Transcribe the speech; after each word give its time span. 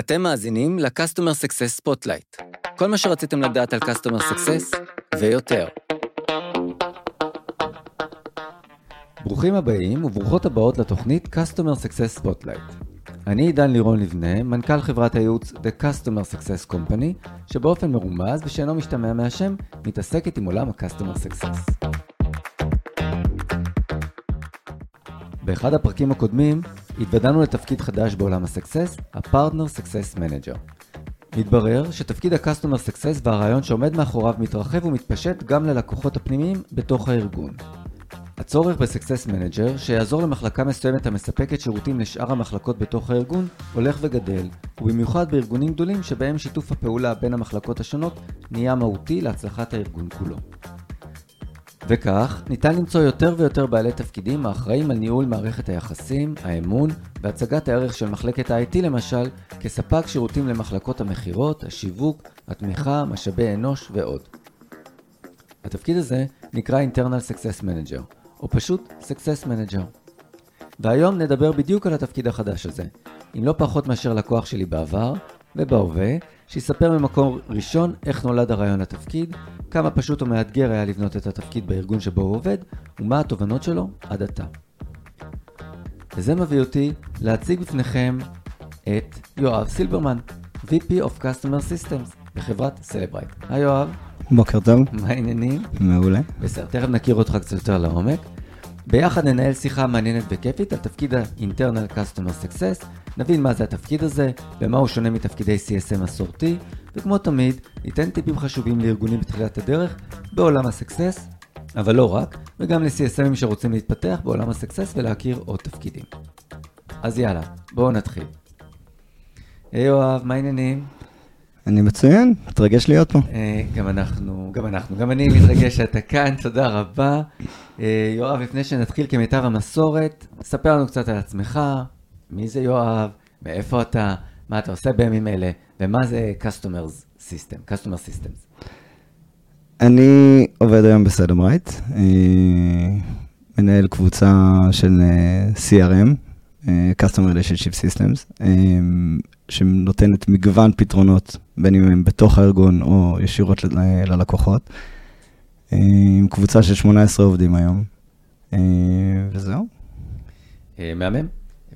אתם 0.00 0.22
מאזינים 0.22 0.78
ל-Customer 0.78 1.44
Success 1.44 1.80
Spotlight. 1.82 2.42
כל 2.76 2.86
מה 2.86 2.98
שרציתם 2.98 3.42
לדעת 3.42 3.72
על 3.72 3.80
Customer 3.80 4.20
Success 4.20 4.76
ויותר. 5.18 5.68
ברוכים 9.24 9.54
הבאים 9.54 10.04
וברוכות 10.04 10.46
הבאות 10.46 10.78
לתוכנית 10.78 11.36
Customer 11.36 11.74
Success 11.84 12.22
Spotlight. 12.22 12.72
אני 13.26 13.46
עידן 13.46 13.70
לירון 13.70 14.00
לבנה, 14.00 14.42
מנכ"ל 14.42 14.80
חברת 14.80 15.14
הייעוץ 15.14 15.52
The 15.52 15.82
Customer 15.82 16.34
Success 16.34 16.72
Company, 16.72 17.28
שבאופן 17.46 17.90
מרומז 17.90 18.40
ושאינו 18.44 18.74
משתמע 18.74 19.12
מהשם, 19.12 19.54
מתעסקת 19.86 20.38
עם 20.38 20.44
עולם 20.44 20.68
ה-Customer 20.68 21.16
Success. 21.16 21.86
באחד 25.42 25.74
הפרקים 25.74 26.10
הקודמים 26.10 26.60
התוודענו 27.00 27.42
לתפקיד 27.42 27.80
חדש 27.80 28.14
בעולם 28.14 28.44
הסקסס, 28.44 28.96
ה-Partner 29.14 29.78
Success 29.78 30.18
Manager. 30.18 30.58
מתברר 31.36 31.90
שתפקיד 31.90 32.32
ה-Customer 32.32 32.88
Success 32.88 33.20
והרעיון 33.22 33.62
שעומד 33.62 33.96
מאחוריו 33.96 34.34
מתרחב 34.38 34.84
ומתפשט 34.84 35.42
גם 35.42 35.64
ללקוחות 35.64 36.16
הפנימיים 36.16 36.62
בתוך 36.72 37.08
הארגון. 37.08 37.50
הצורך 38.38 38.76
ב 38.76 38.82
success 38.82 39.26
manager, 39.26 39.76
שיעזור 39.76 40.22
למחלקה 40.22 40.64
מסוימת 40.64 41.06
המספקת 41.06 41.60
שירותים 41.60 42.00
לשאר 42.00 42.32
המחלקות 42.32 42.78
בתוך 42.78 43.10
הארגון, 43.10 43.48
הולך 43.74 43.98
וגדל, 44.00 44.48
ובמיוחד 44.80 45.30
בארגונים 45.30 45.72
גדולים 45.72 46.02
שבהם 46.02 46.38
שיתוף 46.38 46.72
הפעולה 46.72 47.14
בין 47.14 47.34
המחלקות 47.34 47.80
השונות 47.80 48.20
נהיה 48.50 48.74
מהותי 48.74 49.20
להצלחת 49.20 49.74
הארגון 49.74 50.08
כולו. 50.18 50.36
וכך, 51.88 52.42
ניתן 52.48 52.74
למצוא 52.74 53.00
יותר 53.00 53.34
ויותר 53.38 53.66
בעלי 53.66 53.92
תפקידים 53.92 54.46
האחראים 54.46 54.90
על 54.90 54.96
ניהול 54.96 55.24
מערכת 55.24 55.68
היחסים, 55.68 56.34
האמון 56.42 56.90
והצגת 57.20 57.68
הערך 57.68 57.94
של 57.94 58.08
מחלקת 58.08 58.50
ה-IT 58.50 58.82
למשל, 58.82 59.30
כספק 59.60 60.06
שירותים 60.06 60.48
למחלקות 60.48 61.00
המכירות, 61.00 61.64
השיווק, 61.64 62.22
התמיכה, 62.48 63.04
משאבי 63.04 63.54
אנוש 63.54 63.90
ועוד. 63.92 64.20
התפקיד 65.64 65.96
הזה 65.96 66.26
נקרא 66.52 66.82
Internal 66.82 67.32
Success 67.32 67.64
Manager, 67.64 68.14
או 68.40 68.48
פשוט 68.48 68.92
Success 69.00 69.46
Manager. 69.46 69.82
והיום 70.80 71.18
נדבר 71.18 71.52
בדיוק 71.52 71.86
על 71.86 71.94
התפקיד 71.94 72.28
החדש 72.28 72.66
הזה, 72.66 72.84
אם 73.38 73.44
לא 73.44 73.54
פחות 73.58 73.86
מאשר 73.86 74.14
לקוח 74.14 74.46
שלי 74.46 74.66
בעבר 74.66 75.14
ובהווה, 75.56 76.16
שיספר 76.46 76.98
ממקור 76.98 77.38
ראשון 77.50 77.94
איך 78.06 78.24
נולד 78.24 78.50
הרעיון 78.50 78.80
לתפקיד, 78.80 79.36
כמה 79.70 79.90
פשוט 79.90 80.22
ומאתגר 80.22 80.70
היה 80.70 80.84
לבנות 80.84 81.16
את 81.16 81.26
התפקיד 81.26 81.66
בארגון 81.66 82.00
שבו 82.00 82.22
הוא 82.22 82.36
עובד, 82.36 82.58
ומה 83.00 83.20
התובנות 83.20 83.62
שלו 83.62 83.90
עד 84.00 84.22
עתה. 84.22 84.44
וזה 86.16 86.34
מביא 86.34 86.60
אותי 86.60 86.92
להציג 87.20 87.60
בפניכם 87.60 88.18
את 88.82 89.18
יואב 89.36 89.68
סילברמן, 89.68 90.18
VP 90.66 90.90
of 91.02 91.22
Customer 91.22 91.60
Systems 91.70 92.16
בחברת 92.34 92.82
סלברייט. 92.82 93.28
היי 93.48 93.62
יואב. 93.62 93.88
בוקר 94.30 94.60
טוב. 94.60 94.80
מה 94.92 95.08
העניינים? 95.08 95.62
מעולה. 95.80 96.20
בסדר, 96.40 96.66
תכף 96.66 96.88
נכיר 96.88 97.14
אותך 97.14 97.36
קצת 97.40 97.52
יותר 97.52 97.78
לעומק. 97.78 98.20
ביחד 98.86 99.24
ננהל 99.28 99.52
שיחה 99.52 99.86
מעניינת 99.86 100.24
וכיפית 100.28 100.72
על 100.72 100.78
תפקיד 100.78 101.14
ה-Internal 101.14 101.92
Customer 101.92 102.44
Success, 102.44 102.86
נבין 103.16 103.42
מה 103.42 103.52
זה 103.52 103.64
התפקיד 103.64 104.04
הזה, 104.04 104.30
ומה 104.60 104.78
הוא 104.78 104.88
שונה 104.88 105.10
מתפקידי 105.10 105.56
CSM 105.56 105.98
מסורתי, 105.98 106.56
וכמו 106.96 107.18
תמיד, 107.18 107.60
ניתן 107.84 108.10
טיפים 108.10 108.38
חשובים 108.38 108.80
לארגונים 108.80 109.20
בתחילת 109.20 109.58
הדרך 109.58 109.96
בעולם 110.32 110.66
הסקסס, 110.66 111.28
אבל 111.76 111.96
לא 111.96 112.14
רק, 112.14 112.38
וגם 112.60 112.82
ל-CSMים 112.82 113.34
שרוצים 113.34 113.72
להתפתח 113.72 114.20
בעולם 114.24 114.50
הסקסס 114.50 114.92
ולהכיר 114.96 115.42
עוד 115.46 115.58
תפקידים. 115.58 116.04
אז 117.02 117.18
יאללה, 117.18 117.42
בואו 117.72 117.90
נתחיל. 117.90 118.24
היי 119.72 119.82
יואב, 119.82 120.24
מה 120.24 120.34
העניינים? 120.34 120.99
אני 121.70 121.82
מצוין, 121.82 122.34
מתרגש 122.48 122.88
להיות 122.88 123.12
פה. 123.12 123.18
אה, 123.32 123.62
גם 123.74 123.88
אנחנו, 123.88 124.50
גם 124.54 124.66
אנחנו, 124.66 124.96
גם 124.96 125.10
אני 125.10 125.28
מתרגש 125.28 125.76
שאתה 125.76 126.00
כאן, 126.00 126.34
תודה 126.42 126.66
רבה. 126.68 127.22
אה, 127.80 128.14
יואב, 128.16 128.40
לפני 128.40 128.64
שנתחיל 128.64 129.06
כמיטב 129.08 129.44
המסורת, 129.44 130.26
ספר 130.42 130.76
לנו 130.76 130.86
קצת 130.86 131.08
על 131.08 131.16
עצמך, 131.16 131.60
מי 132.30 132.48
זה 132.48 132.60
יואב, 132.60 133.10
מאיפה 133.42 133.82
אתה, 133.82 134.14
מה 134.48 134.58
אתה 134.58 134.70
עושה 134.70 134.92
בימים 134.92 135.28
אלה, 135.28 135.50
ומה 135.80 135.98
זה 136.06 136.32
Customers 136.40 137.20
System, 137.28 137.72
Customer 137.72 138.08
Systems. 138.08 138.62
אני 139.80 140.46
עובד 140.58 140.84
היום 140.84 141.04
בסלמרייט, 141.04 141.70
אה, 141.96 142.02
מנהל 143.58 143.86
קבוצה 143.88 144.52
של 144.70 145.00
CRM, 145.54 146.08
Customer 147.02 147.32
Relationship 147.34 147.74
Systems, 147.74 148.42
שנותנת 149.50 150.28
מגוון 150.28 150.72
פתרונות, 150.76 151.36
בין 151.58 151.74
אם 151.74 151.84
הם 151.84 152.04
בתוך 152.04 152.38
הארגון 152.38 152.82
או 152.82 153.16
ישירות 153.20 153.64
ללקוחות. 154.06 154.70
עם 155.72 156.28
קבוצה 156.30 156.62
של 156.62 156.74
18 156.74 157.26
עובדים 157.26 157.54
היום, 157.54 157.84
וזהו. 159.32 159.66
מהמם. 160.78 161.26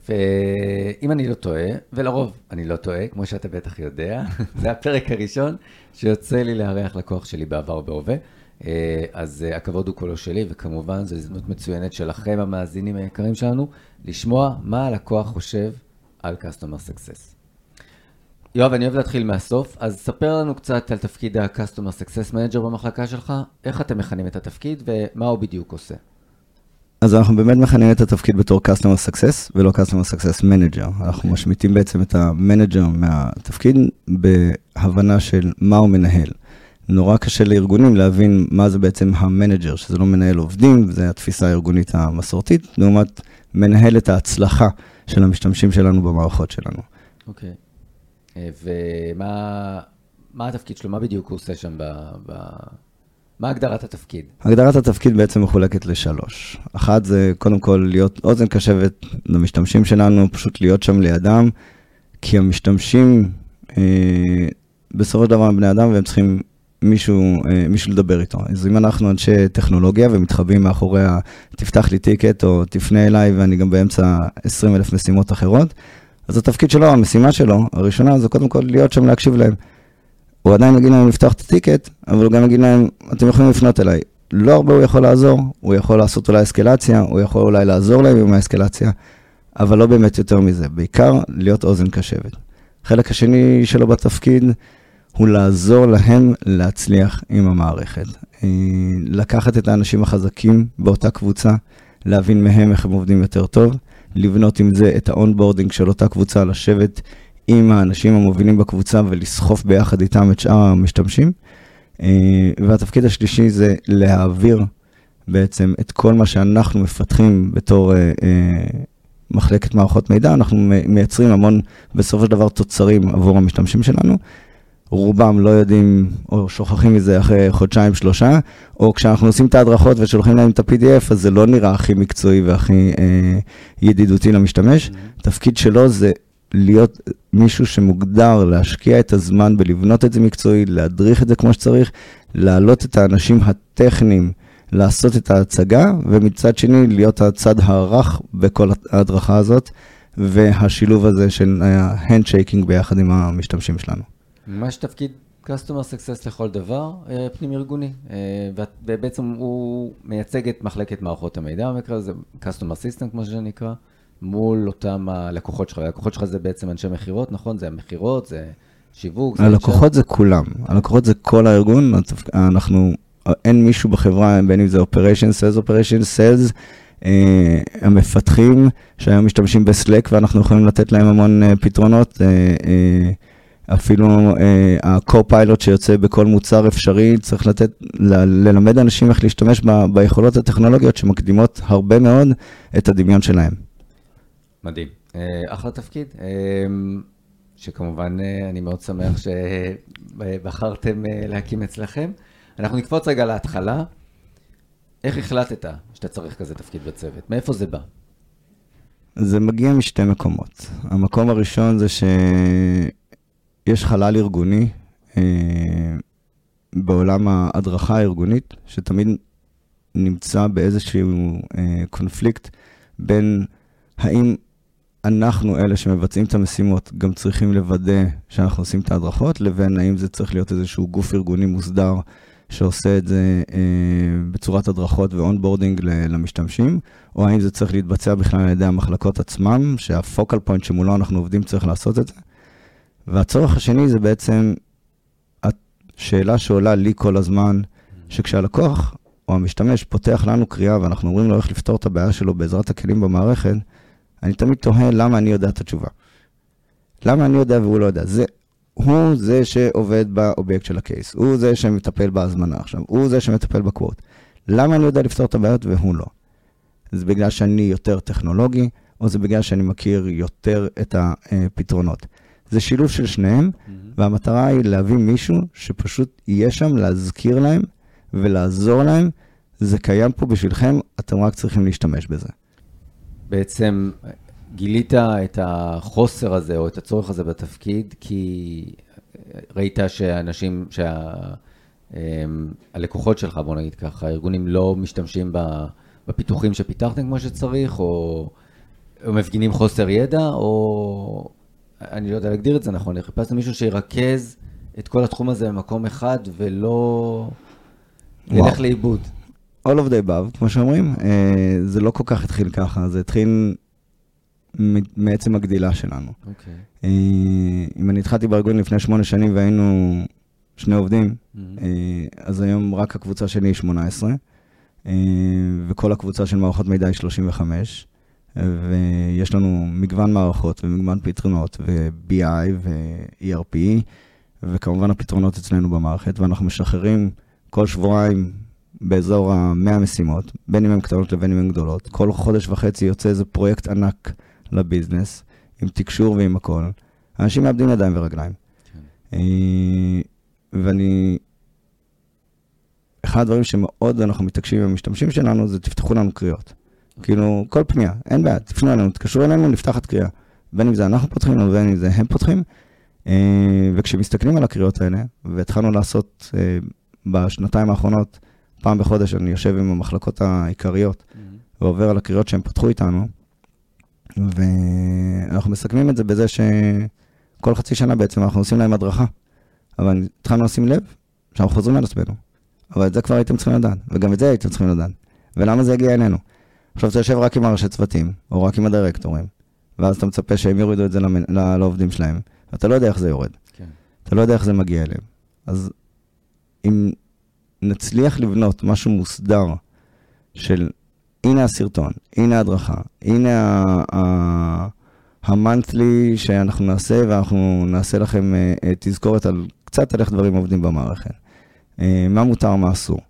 ואם 0.08 1.12
אני 1.12 1.28
לא 1.28 1.34
טועה, 1.34 1.66
ולרוב 1.92 2.32
אני 2.50 2.64
לא 2.64 2.76
טועה, 2.76 3.08
כמו 3.08 3.26
שאתה 3.26 3.48
בטח 3.48 3.78
יודע, 3.78 4.24
זה 4.60 4.70
הפרק 4.70 5.10
הראשון 5.10 5.56
שיוצא 5.94 6.42
לי 6.42 6.54
לארח 6.54 6.96
לקוח 6.96 7.24
שלי 7.24 7.44
בעבר 7.44 7.76
ובהווה. 7.76 8.14
אז 9.12 9.46
הכבוד 9.56 9.88
הוא 9.88 9.96
כולו 9.96 10.16
שלי, 10.16 10.44
וכמובן 10.48 11.04
זו 11.04 11.16
הזדמנות 11.16 11.48
מצוינת 11.48 11.92
שלכם, 11.92 12.38
המאזינים 12.40 12.96
היקרים 12.96 13.34
שלנו, 13.34 13.68
לשמוע 14.04 14.56
מה 14.62 14.86
הלקוח 14.86 15.26
חושב 15.26 15.72
על 16.22 16.36
Customer 16.40 16.90
Success. 16.90 17.33
יואב, 18.56 18.72
אני 18.72 18.84
אוהב 18.84 18.96
להתחיל 18.96 19.24
מהסוף, 19.24 19.76
אז 19.80 19.96
ספר 19.96 20.38
לנו 20.38 20.54
קצת 20.54 20.90
על 20.90 20.98
תפקיד 20.98 21.36
ה-Customer 21.36 22.02
Success 22.02 22.34
Manager 22.34 22.58
במחלקה 22.58 23.06
שלך, 23.06 23.32
איך 23.64 23.80
אתם 23.80 23.98
מכנים 23.98 24.26
את 24.26 24.36
התפקיד 24.36 24.82
ומה 24.86 25.26
הוא 25.26 25.38
בדיוק 25.38 25.72
עושה. 25.72 25.94
אז 27.00 27.14
אנחנו 27.14 27.36
באמת 27.36 27.56
מכנים 27.56 27.90
את 27.90 28.00
התפקיד 28.00 28.36
בתור 28.36 28.60
Customer 28.68 29.10
Success 29.10 29.50
ולא 29.54 29.70
Customer 29.70 30.14
Success 30.14 30.42
Manager. 30.42 31.04
אנחנו 31.04 31.30
משמיטים 31.30 31.74
בעצם 31.74 32.02
את 32.02 32.14
ה 32.14 32.23
manager 32.23 32.86
מהתפקיד 32.86 33.76
בהבנה 34.08 35.20
של 35.20 35.52
מה 35.58 35.76
הוא 35.76 35.88
מנהל. 35.88 36.28
נורא 36.88 37.16
קשה 37.16 37.44
לארגונים 37.44 37.96
להבין 37.96 38.46
מה 38.50 38.68
זה 38.68 38.78
בעצם 38.78 39.12
ה 39.16 39.23
manager, 39.23 39.76
שזה 39.76 39.98
לא 39.98 40.06
מנהל 40.06 40.36
עובדים, 40.36 40.90
זו 40.90 41.02
התפיסה 41.02 41.46
הארגונית 41.46 41.94
המסורתית, 41.94 42.66
לעומת 42.78 43.20
מנהל 43.54 43.96
את 43.96 44.08
ההצלחה 44.08 44.68
של 45.06 45.22
המשתמשים 45.22 45.72
שלנו 45.72 46.02
במערכות 46.02 46.50
שלנו. 46.50 46.82
אוקיי. 47.26 47.50
Okay. 47.50 47.63
ומה 48.36 49.80
התפקיד 50.40 50.76
שלו, 50.76 50.90
מה 50.90 50.98
בדיוק 50.98 51.28
הוא 51.28 51.36
עושה 51.36 51.54
שם 51.54 51.78
ב... 51.78 51.84
ב... 52.26 52.32
מה 53.40 53.50
הגדרת 53.50 53.84
התפקיד? 53.84 54.24
הגדרת 54.40 54.76
התפקיד 54.76 55.16
בעצם 55.16 55.42
מחולקת 55.42 55.86
לשלוש. 55.86 56.56
אחת 56.72 57.04
זה 57.04 57.32
קודם 57.38 57.60
כל 57.60 57.86
להיות 57.90 58.20
אוזן 58.24 58.46
קשבת 58.46 58.92
למשתמשים 59.26 59.84
שלנו, 59.84 60.32
פשוט 60.32 60.60
להיות 60.60 60.82
שם 60.82 61.00
לידם, 61.00 61.48
כי 62.22 62.38
המשתמשים 62.38 63.30
אה, 63.78 64.48
בסופו 64.94 65.24
של 65.24 65.30
דבר 65.30 65.44
הם 65.44 65.56
בני 65.56 65.70
אדם 65.70 65.92
והם 65.92 66.04
צריכים 66.04 66.40
מישהו, 66.82 67.42
אה, 67.50 67.68
מישהו 67.68 67.92
לדבר 67.92 68.20
איתו. 68.20 68.38
אז 68.48 68.66
אם 68.66 68.76
אנחנו 68.76 69.10
אנשי 69.10 69.48
טכנולוגיה 69.48 70.08
ומתחבאים 70.10 70.62
מאחורי 70.62 71.04
ה... 71.04 71.18
תפתח 71.56 71.92
לי 71.92 71.98
טיקט 71.98 72.44
או 72.44 72.64
תפנה 72.64 73.06
אליי 73.06 73.32
ואני 73.32 73.56
גם 73.56 73.70
באמצע 73.70 74.18
20 74.44 74.74
אלף 74.74 74.92
משימות 74.92 75.32
אחרות, 75.32 75.74
אז 76.28 76.36
התפקיד 76.36 76.70
שלו, 76.70 76.86
המשימה 76.86 77.32
שלו, 77.32 77.68
הראשונה, 77.72 78.18
זה 78.18 78.28
קודם 78.28 78.48
כל 78.48 78.62
להיות 78.64 78.92
שם 78.92 79.04
להקשיב 79.04 79.36
להם. 79.36 79.54
הוא 80.42 80.54
עדיין 80.54 80.78
יגיד 80.78 80.90
להם 80.90 81.08
לפתוח 81.08 81.32
את 81.32 81.40
הטיקט, 81.40 81.88
אבל 82.08 82.24
הוא 82.24 82.32
גם 82.32 82.44
יגיד 82.44 82.60
להם, 82.60 82.88
אתם 83.12 83.28
יכולים 83.28 83.50
לפנות 83.50 83.80
אליי. 83.80 84.00
לא 84.32 84.52
הרבה 84.52 84.74
הוא 84.74 84.82
יכול 84.82 85.02
לעזור, 85.02 85.40
הוא 85.60 85.74
יכול 85.74 85.98
לעשות 85.98 86.28
אולי 86.28 86.42
אסקלציה, 86.42 87.00
הוא 87.00 87.20
יכול 87.20 87.42
אולי 87.42 87.64
לעזור 87.64 88.02
להם 88.02 88.16
עם 88.16 88.32
האסקלציה, 88.32 88.90
אבל 89.58 89.78
לא 89.78 89.86
באמת 89.86 90.18
יותר 90.18 90.40
מזה, 90.40 90.68
בעיקר 90.68 91.20
להיות 91.28 91.64
אוזן 91.64 91.86
קשבת. 91.86 92.36
החלק 92.84 93.10
השני 93.10 93.66
שלו 93.66 93.86
בתפקיד 93.86 94.44
הוא 95.12 95.28
לעזור 95.28 95.86
להם 95.86 96.32
להצליח 96.46 97.22
עם 97.28 97.48
המערכת. 97.48 98.06
אה, 98.44 98.48
לקחת 99.06 99.58
את 99.58 99.68
האנשים 99.68 100.02
החזקים 100.02 100.66
באותה 100.78 101.10
קבוצה, 101.10 101.50
להבין 102.06 102.44
מהם 102.44 102.72
איך 102.72 102.84
הם 102.84 102.90
עובדים 102.92 103.22
יותר 103.22 103.46
טוב, 103.46 103.76
לבנות 104.14 104.60
עם 104.60 104.74
זה 104.74 104.92
את 104.96 105.08
ה 105.08 105.14
onboarding 105.14 105.72
של 105.72 105.88
אותה 105.88 106.08
קבוצה, 106.08 106.44
לשבת 106.44 107.00
עם 107.48 107.70
האנשים 107.70 108.14
המובילים 108.14 108.58
בקבוצה 108.58 109.02
ולסחוף 109.08 109.64
ביחד 109.64 110.00
איתם 110.00 110.30
את 110.32 110.38
שאר 110.38 110.56
המשתמשים. 110.56 111.32
אה, 112.02 112.50
והתפקיד 112.66 113.04
השלישי 113.04 113.50
זה 113.50 113.74
להעביר 113.88 114.64
בעצם 115.28 115.74
את 115.80 115.92
כל 115.92 116.14
מה 116.14 116.26
שאנחנו 116.26 116.80
מפתחים 116.80 117.50
בתור 117.54 117.94
אה, 117.94 118.12
אה, 118.22 118.64
מחלקת 119.30 119.74
מערכות 119.74 120.10
מידע, 120.10 120.34
אנחנו 120.34 120.56
מייצרים 120.88 121.30
המון, 121.30 121.60
בסופו 121.94 122.24
של 122.24 122.30
דבר, 122.30 122.48
תוצרים 122.48 123.08
עבור 123.08 123.38
המשתמשים 123.38 123.82
שלנו. 123.82 124.18
רובם 124.94 125.40
לא 125.40 125.50
יודעים 125.50 126.10
או 126.32 126.48
שוכחים 126.48 126.94
מזה 126.94 127.18
אחרי 127.18 127.52
חודשיים, 127.52 127.94
שלושה, 127.94 128.38
או 128.80 128.94
כשאנחנו 128.94 129.26
עושים 129.26 129.46
את 129.46 129.54
ההדרכות 129.54 129.96
ושולחים 130.00 130.36
להם 130.36 130.50
את 130.50 130.58
ה-PDF, 130.58 131.04
אז 131.10 131.20
זה 131.20 131.30
לא 131.30 131.46
נראה 131.46 131.70
הכי 131.70 131.94
מקצועי 131.94 132.40
והכי 132.40 132.92
אה, 132.98 133.38
ידידותי 133.82 134.32
למשתמש. 134.32 134.88
Mm-hmm. 134.88 135.22
תפקיד 135.22 135.56
שלו 135.56 135.88
זה 135.88 136.12
להיות 136.54 137.10
מישהו 137.32 137.66
שמוגדר 137.66 138.44
להשקיע 138.44 139.00
את 139.00 139.12
הזמן 139.12 139.56
בלבנות 139.56 140.04
את 140.04 140.12
זה 140.12 140.20
מקצועי, 140.20 140.64
להדריך 140.64 141.22
את 141.22 141.28
זה 141.28 141.36
כמו 141.36 141.52
שצריך, 141.52 141.90
להעלות 142.34 142.84
את 142.84 142.96
האנשים 142.96 143.40
הטכניים, 143.42 144.32
לעשות 144.72 145.16
את 145.16 145.30
ההצגה, 145.30 145.92
ומצד 146.06 146.58
שני 146.58 146.86
להיות 146.86 147.20
הצד 147.20 147.54
הרך 147.62 148.20
בכל 148.34 148.70
ההדרכה 148.90 149.36
הזאת, 149.36 149.70
והשילוב 150.16 151.06
הזה 151.06 151.30
של 151.30 151.62
ה 151.62 151.71
handshaking 151.71 152.64
ביחד 152.64 152.98
עם 152.98 153.10
המשתמשים 153.10 153.78
שלנו. 153.78 154.13
ממש 154.46 154.76
תפקיד 154.76 155.10
Customer 155.46 155.82
Success 155.92 156.26
לכל 156.26 156.50
דבר, 156.50 156.92
אה, 157.10 157.26
פנים 157.38 157.52
ארגוני, 157.52 157.92
אה, 158.10 158.16
ובעצם 158.84 159.24
הוא 159.24 159.92
מייצג 160.04 160.48
את 160.48 160.64
מחלקת 160.64 161.02
מערכות 161.02 161.38
המידע, 161.38 161.72
במקרה 161.72 161.96
הזה 161.96 162.12
Customer 162.42 162.98
System 163.00 163.10
כמו 163.10 163.24
שזה 163.24 163.40
נקרא, 163.40 163.72
מול 164.22 164.66
אותם 164.66 165.08
הלקוחות 165.08 165.68
שלך, 165.68 165.78
הלקוחות 165.78 166.14
שלך 166.14 166.24
זה 166.24 166.38
בעצם 166.38 166.70
אנשי 166.70 166.88
מכירות, 166.88 167.32
נכון? 167.32 167.58
זה 167.58 167.66
המכירות, 167.66 168.26
זה 168.26 168.46
שיווק. 168.92 169.38
זה 169.38 169.44
הלקוחות 169.44 169.94
זה 169.94 170.02
כולם, 170.02 170.44
הלקוחות 170.66 171.04
זה 171.04 171.14
כל 171.14 171.46
הארגון, 171.46 171.92
אנחנו, 172.34 172.92
אין 173.44 173.64
מישהו 173.64 173.90
בחברה, 173.90 174.40
בין 174.46 174.60
אם 174.60 174.66
זה 174.66 174.78
Operation, 174.78 175.30
Sales 175.40 175.58
Operation, 175.58 176.02
Sales, 176.02 176.52
אה, 177.04 177.60
המפתחים 177.80 178.68
שהיום 178.98 179.26
משתמשים 179.26 179.64
בסלק 179.64 180.08
ואנחנו 180.12 180.40
יכולים 180.40 180.66
לתת 180.66 180.92
להם 180.92 181.06
המון 181.06 181.56
פתרונות. 181.56 182.18
אפילו 183.66 184.36
אה, 184.36 184.76
ה-co-pilot 184.82 185.64
שיוצא 185.64 185.96
בכל 185.96 186.26
מוצר 186.26 186.68
אפשרי, 186.68 187.18
צריך 187.18 187.46
לתת, 187.46 187.70
ל- 187.94 188.48
ללמד 188.48 188.78
אנשים 188.78 189.08
איך 189.10 189.22
להשתמש 189.22 189.60
ב- 189.60 189.84
ביכולות 189.94 190.36
הטכנולוגיות 190.36 190.96
שמקדימות 190.96 191.60
הרבה 191.64 191.98
מאוד 191.98 192.28
את 192.78 192.88
הדמיון 192.88 193.22
שלהם. 193.22 193.52
מדהים. 194.64 194.88
אה, 195.16 195.20
אחלה 195.48 195.70
תפקיד, 195.70 196.06
אה, 196.20 196.26
שכמובן 197.56 198.16
אה, 198.20 198.50
אני 198.50 198.60
מאוד 198.60 198.80
שמח 198.80 199.12
שבחרתם 200.18 201.06
אה, 201.06 201.26
להקים 201.26 201.62
אצלכם. 201.62 202.10
אנחנו 202.58 202.76
נקפוץ 202.78 203.08
רגע 203.08 203.24
להתחלה. 203.24 203.84
איך 205.04 205.18
החלטת 205.18 205.64
שאתה 205.94 206.08
צריך 206.08 206.34
כזה 206.34 206.54
תפקיד 206.54 206.80
בצוות? 206.86 207.30
מאיפה 207.30 207.52
זה 207.52 207.66
בא? 207.66 207.78
זה 209.16 209.40
מגיע 209.40 209.72
משתי 209.72 210.04
מקומות. 210.04 210.66
המקום 210.82 211.30
הראשון 211.30 211.78
זה 211.78 211.88
ש... 211.88 212.04
יש 213.66 213.84
חלל 213.84 214.16
ארגוני 214.16 214.68
אה, 215.16 215.22
בעולם 216.74 217.28
ההדרכה 217.28 217.96
הארגונית, 217.96 218.54
שתמיד 218.66 219.08
נמצא 219.94 220.46
באיזשהו 220.46 221.38
אה, 221.58 221.84
קונפליקט 221.90 222.56
בין 222.98 223.44
האם 223.98 224.34
אנחנו 225.04 225.58
אלה 225.58 225.76
שמבצעים 225.76 226.24
את 226.24 226.34
המשימות 226.34 226.92
גם 226.98 227.12
צריכים 227.12 227.52
לוודא 227.52 228.04
שאנחנו 228.28 228.60
עושים 228.60 228.80
את 228.80 228.92
ההדרכות, 228.92 229.40
לבין 229.40 229.78
האם 229.78 229.96
זה 229.96 230.08
צריך 230.08 230.34
להיות 230.34 230.52
איזשהו 230.52 230.88
גוף 230.88 231.14
ארגוני 231.14 231.46
מוסדר 231.46 231.94
שעושה 232.48 232.98
את 232.98 233.08
זה 233.08 233.42
אה, 233.52 233.58
בצורת 234.30 234.68
הדרכות 234.68 235.14
ו 235.14 235.20
onboarding 235.20 235.80
למשתמשים, 235.84 236.80
או 237.16 237.28
האם 237.28 237.40
זה 237.40 237.50
צריך 237.50 237.72
להתבצע 237.72 238.14
בכלל 238.14 238.40
על 238.40 238.48
ידי 238.48 238.64
המחלקות 238.64 239.20
עצמם, 239.20 239.74
שה 239.78 240.01
focal 240.01 240.38
point 240.38 240.64
שמולו 240.64 240.94
אנחנו 240.94 241.18
עובדים 241.18 241.42
צריך 241.42 241.66
לעשות 241.66 241.98
את 241.98 242.08
זה. 242.08 242.14
והצורך 243.06 243.56
השני 243.56 243.88
זה 243.88 243.98
בעצם 243.98 244.54
השאלה 245.42 246.38
שעולה 246.38 246.74
לי 246.74 246.92
כל 246.96 247.16
הזמן, 247.16 247.60
שכשהלקוח 248.08 248.94
או 249.28 249.34
המשתמש 249.34 249.84
פותח 249.84 250.24
לנו 250.26 250.46
קריאה 250.46 250.80
ואנחנו 250.80 251.08
אומרים 251.08 251.28
לו 251.30 251.36
איך 251.36 251.50
לפתור 251.50 251.76
את 251.76 251.86
הבעיה 251.86 252.12
שלו 252.12 252.34
בעזרת 252.34 252.70
הכלים 252.70 253.00
במערכת, 253.00 253.54
אני 254.22 254.34
תמיד 254.34 254.58
תוהה 254.58 254.90
למה 254.90 255.18
אני 255.18 255.30
יודע 255.30 255.48
את 255.48 255.60
התשובה. 255.60 255.86
למה 257.04 257.26
אני 257.26 257.36
יודע 257.36 257.60
והוא 257.60 257.80
לא 257.80 257.84
יודע. 257.84 258.04
זה, 258.04 258.24
הוא 258.74 259.14
זה 259.16 259.44
שעובד 259.44 260.14
באובייקט 260.14 260.64
של 260.64 260.78
ה 260.78 260.84
case, 260.84 261.14
הוא 261.14 261.36
זה 261.36 261.56
שמטפל 261.56 262.10
בהזמנה 262.10 262.56
עכשיו, 262.56 262.80
הוא 262.86 263.08
זה 263.08 263.20
שמטפל 263.20 263.62
ב 263.62 263.68
quote. 263.68 264.02
למה 264.48 264.76
אני 264.76 264.84
יודע 264.84 265.02
לפתור 265.02 265.26
את 265.26 265.34
הבעיות 265.34 265.66
והוא 265.66 265.94
לא? 265.94 266.06
זה 266.92 267.04
בגלל 267.04 267.30
שאני 267.30 267.62
יותר 267.62 268.00
טכנולוגי, 268.00 268.68
או 269.00 269.08
זה 269.08 269.18
בגלל 269.18 269.42
שאני 269.42 269.62
מכיר 269.62 270.08
יותר 270.08 270.68
את 270.80 270.94
הפתרונות. 270.98 272.06
זה 272.54 272.60
שילוב 272.60 272.90
של 272.90 273.06
שניהם, 273.06 273.50
mm-hmm. 273.50 273.70
והמטרה 273.98 274.46
היא 274.46 274.60
להביא 274.64 274.96
מישהו 274.96 275.36
שפשוט 275.54 276.20
יהיה 276.28 276.50
שם 276.50 276.76
להזכיר 276.76 277.38
להם 277.38 277.62
ולעזור 278.14 278.82
להם. 278.82 279.10
זה 279.58 279.78
קיים 279.78 280.12
פה 280.12 280.26
בשבילכם, 280.26 280.78
אתם 281.00 281.24
רק 281.24 281.34
צריכים 281.34 281.64
להשתמש 281.64 282.06
בזה. 282.06 282.28
בעצם 283.28 283.90
גילית 284.54 284.94
את 284.94 285.38
החוסר 285.42 286.34
הזה 286.34 286.56
או 286.56 286.68
את 286.68 286.78
הצורך 286.78 287.10
הזה 287.10 287.24
בתפקיד, 287.24 287.94
כי 288.00 288.64
ראית 289.56 289.78
שאנשים, 289.88 290.66
שהלקוחות 291.90 293.18
שה... 293.18 293.26
שלך, 293.26 293.38
בוא 293.38 293.56
נגיד 293.56 293.74
ככה, 293.74 294.06
הארגונים 294.06 294.46
לא 294.46 294.76
משתמשים 294.76 295.32
בפיתוחים 296.08 296.54
שפיתחתם 296.54 297.02
כמו 297.02 297.18
שצריך, 297.18 297.78
או, 297.78 298.30
או 299.06 299.12
מפגינים 299.12 299.52
חוסר 299.52 299.88
ידע, 299.88 300.28
או 300.28 301.28
אני 301.80 302.10
לא 302.10 302.16
יודע 302.16 302.30
להגדיר 302.30 302.56
את 302.56 302.62
זה 302.62 302.70
נכון, 302.70 303.02
חיפשת 303.02 303.32
מישהו 303.32 303.54
שירכז 303.54 304.36
את 304.78 304.88
כל 304.88 305.04
התחום 305.04 305.28
הזה 305.28 305.48
במקום 305.48 305.86
אחד 305.86 306.18
ולא 306.36 307.28
ילך 308.30 308.60
לאיבוד. 308.60 309.00
All 309.68 309.72
of 309.72 309.88
the 309.88 310.08
above, 310.08 310.38
כמו 310.38 310.48
שאומרים, 310.48 310.94
אה, 311.00 311.58
זה 311.64 311.80
לא 311.80 311.90
כל 311.90 312.04
כך 312.06 312.24
התחיל 312.24 312.50
ככה, 312.50 312.88
זה 312.88 313.00
התחיל 313.00 313.54
מעצם 314.96 315.34
הגדילה 315.34 315.74
שלנו. 315.74 316.10
Okay. 316.10 316.28
אוקיי. 316.28 316.54
אה, 316.84 316.90
אם 317.76 317.90
אני 317.90 318.00
התחלתי 318.00 318.26
בארגון 318.26 318.56
לפני 318.56 318.78
שמונה 318.78 319.04
שנים 319.04 319.34
והיינו 319.34 319.94
שני 320.56 320.74
עובדים, 320.74 321.14
mm-hmm. 321.14 321.38
אה, 321.62 322.06
אז 322.16 322.40
היום 322.40 322.74
רק 322.74 322.96
הקבוצה 322.96 323.28
שלי 323.28 323.48
היא 323.48 323.54
18, 323.54 324.14
וכל 325.68 325.92
הקבוצה 325.92 326.26
של 326.26 326.36
מערכות 326.36 326.66
מידע 326.66 326.86
היא 326.86 326.94
35. 326.94 327.86
ויש 328.36 329.34
לנו 329.34 329.66
מגוון 329.72 330.12
מערכות 330.12 330.60
ומגוון 330.64 331.00
פתרונות, 331.02 331.56
ו-BI 331.60 332.50
ו-ERP, 332.58 333.56
וכמובן 334.42 334.90
הפתרונות 334.90 335.38
אצלנו 335.38 335.70
במערכת, 335.70 336.20
ואנחנו 336.20 336.44
משחררים 336.44 337.10
כל 337.50 337.66
שבועיים 337.66 338.32
באזור 338.80 339.32
ה-100 339.32 339.78
משימות, 339.78 340.32
בין 340.48 340.64
אם 340.64 340.70
הן 340.70 340.80
קטנות 340.80 341.12
לבין 341.12 341.32
אם 341.32 341.38
הן 341.38 341.48
גדולות. 341.48 341.88
כל 341.88 342.12
חודש 342.12 342.48
וחצי 342.48 342.84
יוצא 342.84 343.08
איזה 343.08 343.24
פרויקט 343.24 343.68
ענק 343.68 344.12
לביזנס, 344.52 345.22
עם 345.62 345.68
תקשור 345.68 346.14
ועם 346.14 346.36
הכל. 346.36 346.70
אנשים 347.20 347.42
מאבדים 347.42 347.68
ידיים 347.68 347.96
ורגליים. 347.96 348.32
כן. 348.72 348.78
אה, 349.18 350.00
ואני... 350.52 351.18
אחד 353.04 353.20
הדברים 353.20 353.44
שמאוד 353.44 354.00
אנחנו 354.00 354.24
מתעקשים 354.24 354.62
עם 354.62 354.70
המשתמשים 354.70 355.10
שלנו, 355.10 355.48
זה 355.48 355.60
תפתחו 355.60 355.94
לנו 355.94 356.12
קריאות. 356.12 356.52
כאילו, 357.02 357.44
כל 357.48 357.62
פנייה, 357.66 357.92
אין 358.10 358.22
בעיה, 358.22 358.38
תפנו 358.38 358.72
אלינו, 358.72 358.90
תתקשרו 358.90 359.24
אלינו, 359.24 359.48
נפתח 359.48 359.78
את 359.78 359.86
קריאה. 359.86 360.08
בין 360.52 360.68
אם 360.68 360.74
זה 360.74 360.86
אנחנו 360.86 361.08
פותחים 361.08 361.48
ובין 361.48 361.68
אם 361.68 361.76
זה 361.76 361.90
הם 361.94 362.06
פותחים. 362.06 362.42
אה, 363.06 363.70
וכשמסתכלים 363.74 364.36
על 364.36 364.44
הקריאות 364.44 364.80
האלה, 364.80 365.02
והתחלנו 365.24 365.70
לעשות 365.70 366.30
אה, 366.36 366.58
בשנתיים 367.06 367.70
האחרונות, 367.70 368.18
פעם 368.62 368.78
בחודש 368.78 369.14
אני 369.14 369.30
יושב 369.30 369.56
עם 369.58 369.70
המחלקות 369.70 370.20
העיקריות, 370.20 371.02
mm-hmm. 371.02 371.60
ועובר 371.60 371.90
על 371.90 371.96
הקריאות 371.96 372.28
שהם 372.28 372.42
פתחו 372.42 372.68
איתנו, 372.68 373.06
ואנחנו 374.16 375.50
מסכמים 375.50 375.90
את 375.90 375.96
זה 375.96 376.04
בזה 376.04 376.26
שכל 376.28 377.54
חצי 377.54 377.74
שנה 377.74 377.94
בעצם 377.94 378.22
אנחנו 378.22 378.40
עושים 378.40 378.58
להם 378.58 378.72
הדרכה. 378.72 379.04
אבל 379.78 380.08
התחלנו 380.20 380.44
לשים 380.44 380.68
לב 380.68 380.82
שאנחנו 381.34 381.54
חוזרים 381.54 381.76
על 381.76 381.84
עצמנו. 381.84 382.14
אבל 382.76 382.86
את 382.86 382.94
זה 382.94 383.02
כבר 383.02 383.16
הייתם 383.16 383.36
צריכים 383.36 383.54
לדעת, 383.54 383.78
וגם 383.88 384.12
את 384.12 384.18
זה 384.18 384.28
הייתם 384.28 384.48
צריכים 384.48 384.68
לדעת. 384.68 384.90
ולמה 385.36 385.64
זה 385.64 385.72
הגיע 385.72 385.94
אלינו? 385.94 386.18
עכשיו 386.74 386.90
אתה 386.90 386.98
יושב 386.98 387.18
רק 387.18 387.36
עם 387.36 387.44
הראשי 387.44 387.68
צוותים, 387.68 388.12
או 388.30 388.42
רק 388.42 388.58
עם 388.58 388.66
הדירקטורים, 388.66 389.26
ואז 389.78 389.96
אתה 389.96 390.06
מצפה 390.06 390.36
שהם 390.36 390.58
יורידו 390.58 390.84
את 390.84 390.92
זה 390.92 391.00
למנ... 391.00 391.22
לעובדים 391.58 391.90
שלהם, 391.90 392.20
ואתה 392.52 392.68
לא 392.68 392.74
יודע 392.74 392.86
איך 392.86 392.98
זה 392.98 393.08
יורד. 393.08 393.30
כן. 393.52 393.64
אתה 394.02 394.14
לא 394.14 394.20
יודע 394.20 394.34
איך 394.34 394.44
זה 394.44 394.52
מגיע 394.52 394.82
אליהם. 394.82 395.00
אז 395.46 395.70
אם 396.64 396.90
נצליח 397.62 398.20
לבנות 398.20 398.62
משהו 398.62 398.90
מוסדר 398.90 399.44
של 400.34 400.68
הנה 401.24 401.44
הסרטון, 401.44 401.92
הנה 402.16 402.36
ההדרכה, 402.36 402.76
הנה 403.02 403.64
המנטלי 405.22 406.16
שאנחנו 406.16 406.64
נעשה, 406.64 407.02
ואנחנו 407.08 407.64
נעשה 407.66 407.98
לכם 407.98 408.34
uh, 408.34 408.66
תזכורת 408.78 409.26
על 409.26 409.46
קצת 409.64 409.94
על 409.94 410.00
איך 410.00 410.12
דברים 410.12 410.34
עובדים 410.34 410.62
במערכת. 410.62 411.10
Uh, 411.10 411.82
מה 412.10 412.24
מותר, 412.24 412.56
מה 412.56 412.72
אסור. 412.72 413.00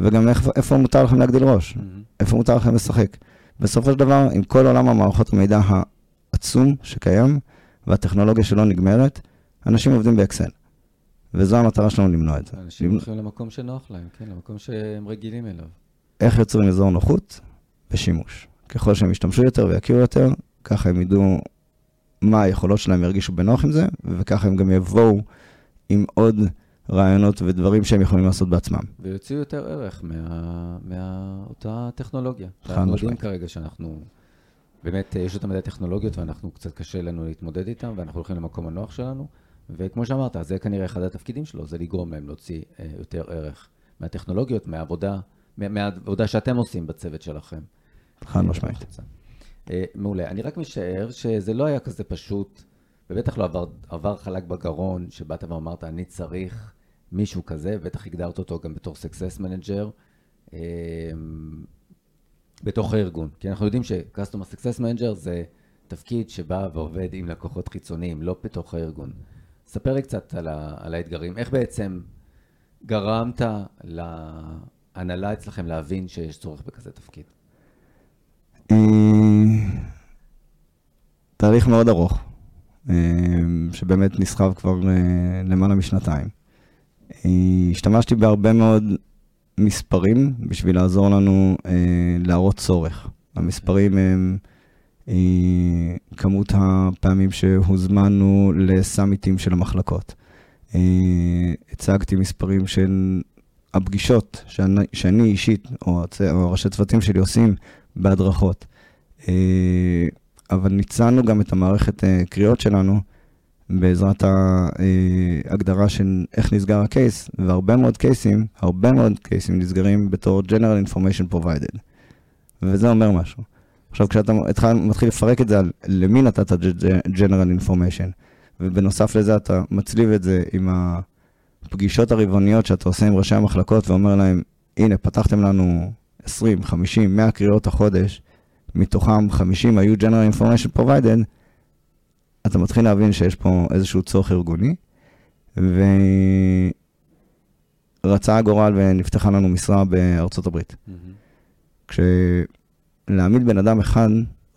וגם 0.00 0.28
איך, 0.28 0.48
איפה 0.56 0.76
מותר 0.76 1.04
לכם 1.04 1.18
להגדיל 1.18 1.44
ראש, 1.44 1.72
mm-hmm. 1.72 1.80
איפה 2.20 2.36
מותר 2.36 2.56
לכם 2.56 2.74
לשחק. 2.74 3.16
בסופו 3.60 3.92
של 3.92 3.98
דבר, 3.98 4.28
עם 4.32 4.42
כל 4.42 4.66
עולם 4.66 4.88
המערכות 4.88 5.32
המידע 5.32 5.60
העצום 6.32 6.74
שקיים, 6.82 7.40
והטכנולוגיה 7.86 8.44
שלא 8.44 8.64
נגמרת, 8.64 9.20
אנשים 9.66 9.92
עובדים 9.92 10.16
באקסל. 10.16 10.50
וזו 11.34 11.56
המטרה 11.56 11.90
שלנו 11.90 12.12
למנוע 12.12 12.38
את 12.38 12.46
זה. 12.46 12.52
אנשים 12.62 12.90
הולכים 12.90 13.14
למקום 13.14 13.50
שנוח 13.50 13.90
להם, 13.90 14.08
כן, 14.18 14.24
למקום 14.30 14.58
שהם 14.58 15.08
רגילים 15.08 15.46
אליו. 15.46 15.66
איך 16.20 16.38
יוצרים 16.38 16.68
אזור 16.68 16.90
נוחות? 16.90 17.40
בשימוש. 17.90 18.46
ככל 18.68 18.94
שהם 18.94 19.10
ישתמשו 19.10 19.42
יותר 19.44 19.66
ויכירו 19.66 19.98
יותר, 19.98 20.28
ככה 20.64 20.88
הם 20.88 21.00
ידעו 21.00 21.38
מה 22.22 22.42
היכולות 22.42 22.78
שלהם 22.78 23.04
ירגישו 23.04 23.32
בנוח 23.32 23.64
עם 23.64 23.72
זה, 23.72 23.86
וככה 24.04 24.48
הם 24.48 24.56
גם 24.56 24.70
יבואו 24.70 25.20
עם 25.88 26.04
עוד 26.14 26.36
רעיונות 26.90 27.42
ודברים 27.42 27.84
שהם 27.84 28.00
יכולים 28.00 28.24
לעשות 28.24 28.48
בעצמם. 28.48 28.80
ויוציאו 29.00 29.38
יותר 29.38 29.70
ערך 29.70 30.00
מה, 30.04 30.78
מאותה 30.84 31.90
טכנולוגיה. 31.94 32.48
חד 32.62 32.70
אנחנו 32.70 32.82
יודעים 32.82 32.94
משמעית. 32.94 33.20
כרגע 33.20 33.48
שאנחנו, 33.48 34.00
באמת, 34.84 35.16
יש 35.20 35.34
יותר 35.34 35.46
מדי 35.46 35.62
טכנולוגיות 35.62 36.18
ואנחנו, 36.18 36.50
קצת 36.50 36.74
קשה 36.74 37.02
לנו 37.02 37.24
להתמודד 37.24 37.68
איתן, 37.68 37.92
ואנחנו 37.96 38.18
הולכים 38.18 38.36
למקום 38.36 38.66
הנוח 38.66 38.90
שלנו, 38.90 39.26
וכמו 39.70 40.06
שאמרת, 40.06 40.36
זה 40.40 40.58
כנראה 40.58 40.84
אחד 40.84 41.02
התפקידים 41.02 41.44
שלו, 41.44 41.66
זה 41.66 41.78
לגרום 41.78 42.12
להם 42.12 42.26
להוציא 42.26 42.62
אה, 42.80 42.86
יותר 42.98 43.24
ערך 43.28 43.68
מהטכנולוגיות, 44.00 44.66
מהעבודה, 44.66 45.20
מה, 45.56 45.68
מהעבודה 45.68 46.26
שאתם 46.26 46.56
עושים 46.56 46.86
בצוות 46.86 47.22
שלכם. 47.22 47.60
חד 48.24 48.40
אה, 48.40 48.42
משמעית. 48.42 48.78
אה, 49.70 49.84
מעולה. 49.94 50.28
אני 50.28 50.42
רק 50.42 50.56
משער 50.56 51.10
שזה 51.10 51.54
לא 51.54 51.64
היה 51.64 51.80
כזה 51.80 52.04
פשוט, 52.04 52.62
ובטח 53.10 53.38
לא 53.38 53.44
עבר, 53.44 53.66
עבר 53.88 54.16
חלק 54.16 54.44
בגרון, 54.44 55.10
שבאת 55.10 55.44
ואמרת, 55.44 55.84
אני 55.84 56.04
צריך 56.04 56.72
מישהו 57.12 57.46
כזה, 57.46 57.78
בטח 57.78 58.06
הגדרת 58.06 58.38
אותו 58.38 58.60
גם 58.60 58.74
בתור 58.74 58.94
Success 58.94 59.40
Manager, 59.40 59.90
אה, 60.52 60.58
בתוך 62.62 62.94
הארגון. 62.94 63.28
כי 63.40 63.50
אנחנו 63.50 63.64
יודעים 63.64 63.82
ש-Customer 63.82 64.54
Success 64.54 64.80
Manager 64.80 65.12
זה 65.12 65.44
תפקיד 65.88 66.30
שבא 66.30 66.68
ועובד 66.72 67.08
עם 67.12 67.28
לקוחות 67.28 67.68
חיצוניים, 67.68 68.22
לא 68.22 68.36
בתוך 68.44 68.74
הארגון. 68.74 69.12
ספר 69.66 69.92
לי 69.92 70.02
קצת 70.02 70.34
על, 70.34 70.48
ה, 70.48 70.74
על 70.78 70.94
האתגרים. 70.94 71.38
איך 71.38 71.50
בעצם 71.50 72.00
גרמת 72.86 73.42
להנהלה 73.84 75.32
אצלכם 75.32 75.66
להבין 75.66 76.08
שיש 76.08 76.38
צורך 76.38 76.62
בכזה 76.66 76.92
תפקיד? 76.92 77.24
אה, 78.70 78.76
תהליך 81.36 81.68
מאוד 81.68 81.88
ארוך, 81.88 82.18
אה, 82.90 82.94
שבאמת 83.72 84.20
נסחב 84.20 84.52
כבר 84.54 84.88
אה, 84.88 85.42
למעלה 85.44 85.74
משנתיים. 85.74 86.35
אה, 87.24 87.30
השתמשתי 87.70 88.14
בהרבה 88.14 88.52
מאוד 88.52 88.84
מספרים 89.60 90.34
בשביל 90.38 90.76
לעזור 90.76 91.08
לנו 91.08 91.56
אה, 91.66 91.72
להראות 92.24 92.56
צורך. 92.56 93.08
המספרים 93.36 93.98
הם 93.98 94.38
אה, 95.08 95.96
כמות 96.16 96.52
הפעמים 96.54 97.30
שהוזמנו 97.30 98.52
לסאמיטים 98.56 99.38
של 99.38 99.52
המחלקות. 99.52 100.14
אה, 100.74 100.80
הצגתי 101.72 102.16
מספרים 102.16 102.66
של 102.66 103.22
הפגישות 103.74 104.44
שאני, 104.46 104.84
שאני 104.92 105.22
אישית, 105.22 105.68
או, 105.86 106.04
או 106.30 106.50
ראשי 106.50 106.68
צוותים 106.68 107.00
שלי 107.00 107.20
עושים 107.20 107.54
בהדרכות. 107.96 108.66
אה, 109.28 110.06
אבל 110.50 110.72
ניצלנו 110.72 111.22
גם 111.22 111.40
את 111.40 111.52
המערכת 111.52 112.04
אה, 112.04 112.22
קריאות 112.30 112.60
שלנו 112.60 113.00
בעזרת 113.70 114.24
ההגדרה 114.24 115.88
של 115.88 116.24
איך 116.36 116.52
נסגר 116.52 116.78
הקייס, 116.78 117.30
והרבה 117.38 117.76
מאוד 117.76 117.96
קייסים, 117.96 118.46
הרבה 118.60 118.92
מאוד 118.92 119.18
קייסים 119.18 119.58
נסגרים 119.58 120.10
בתור 120.10 120.42
General 120.48 120.88
Information 120.88 121.34
Provided. 121.34 121.78
וזה 122.62 122.90
אומר 122.90 123.10
משהו. 123.10 123.42
עכשיו, 123.90 124.08
כשאתה 124.08 124.32
התחל, 124.48 124.72
מתחיל 124.72 125.08
לפרק 125.08 125.40
את 125.40 125.48
זה 125.48 125.58
על 125.58 125.70
למי 125.86 126.22
נתת 126.22 126.52
General 127.06 127.60
Information, 127.60 128.10
ובנוסף 128.60 129.16
לזה 129.16 129.36
אתה 129.36 129.62
מצליב 129.70 130.10
את 130.10 130.22
זה 130.22 130.42
עם 130.52 130.68
הפגישות 131.64 132.12
הרבעוניות 132.12 132.66
שאתה 132.66 132.88
עושה 132.88 133.06
עם 133.06 133.14
ראשי 133.16 133.34
המחלקות 133.34 133.88
ואומר 133.88 134.16
להם, 134.16 134.42
הנה, 134.76 134.96
פתחתם 134.98 135.40
לנו 135.42 135.92
20, 136.24 136.62
50, 136.62 137.16
100 137.16 137.30
קריאות 137.30 137.66
החודש, 137.66 138.22
מתוכם 138.74 139.30
50 139.30 139.78
היו 139.78 139.94
General 139.94 140.34
Information 140.34 140.78
Provided, 140.78 141.24
אתה 142.46 142.58
מתחיל 142.58 142.84
להבין 142.84 143.12
שיש 143.12 143.34
פה 143.34 143.66
איזשהו 143.70 144.02
צורך 144.02 144.32
ארגוני, 144.32 144.74
ורצה 148.04 148.36
הגורל 148.36 148.72
ונפתחה 148.76 149.30
לנו 149.30 149.48
משרה 149.48 149.84
בארצות 149.84 150.46
הברית. 150.46 150.76
כשלהעמיד 151.88 153.46
בן 153.46 153.58
אדם 153.58 153.80
אחד 153.80 154.08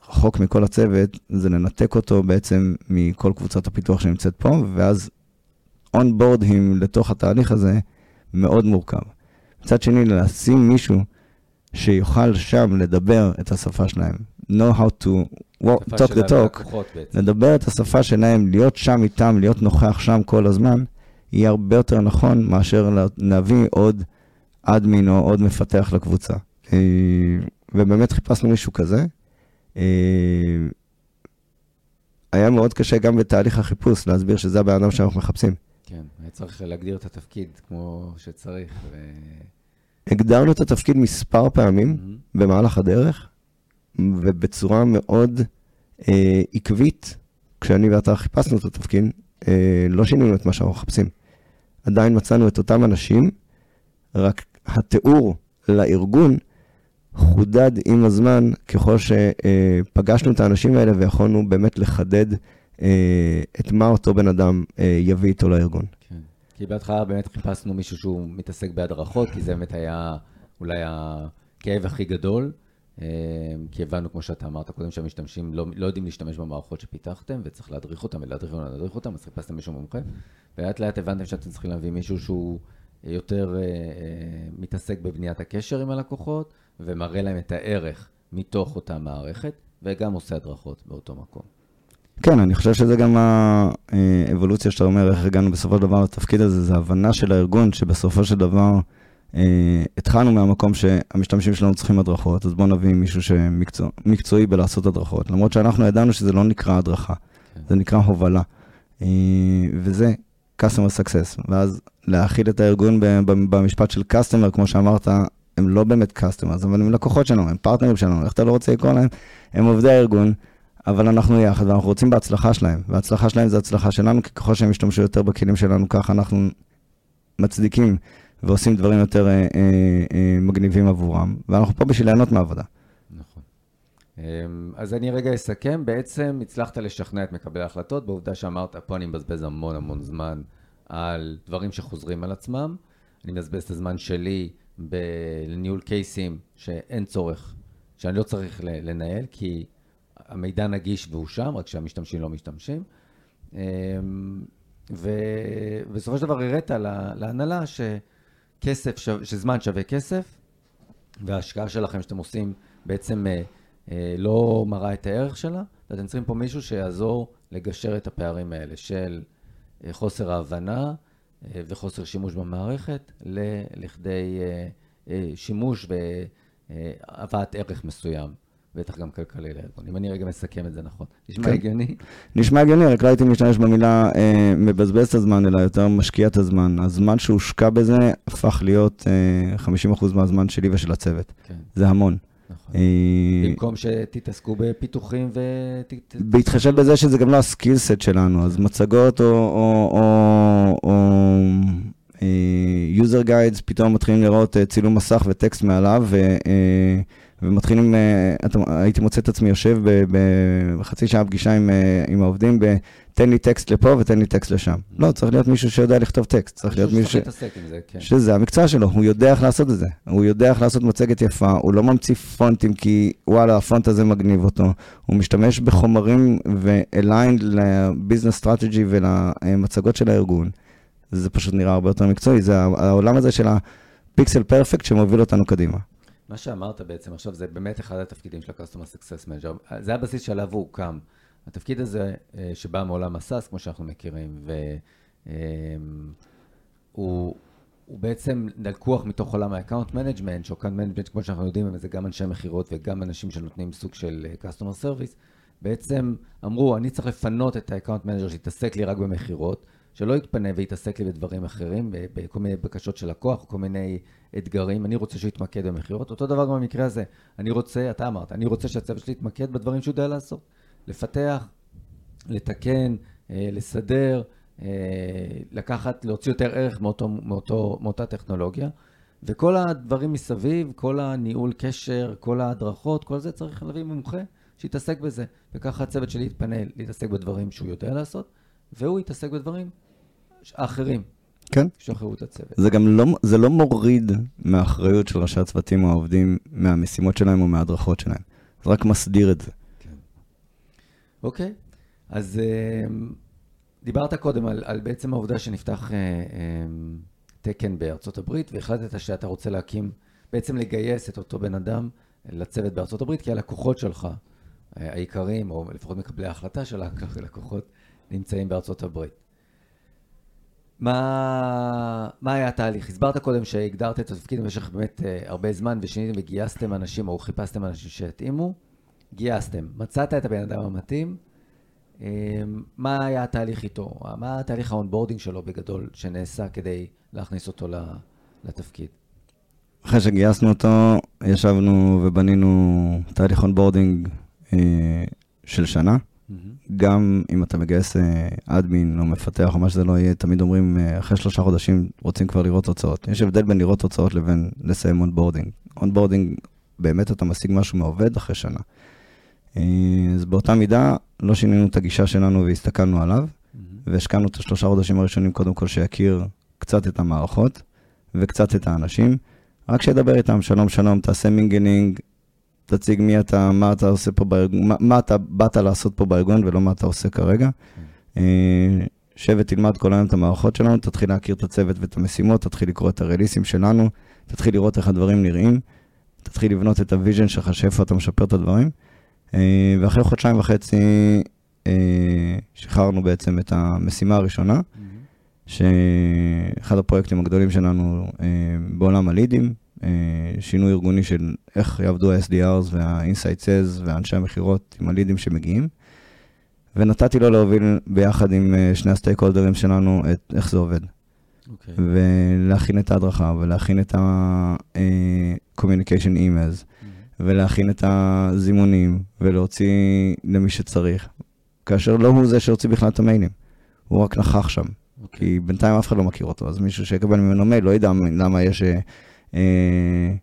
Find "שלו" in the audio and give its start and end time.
218.68-218.90, 335.20-335.42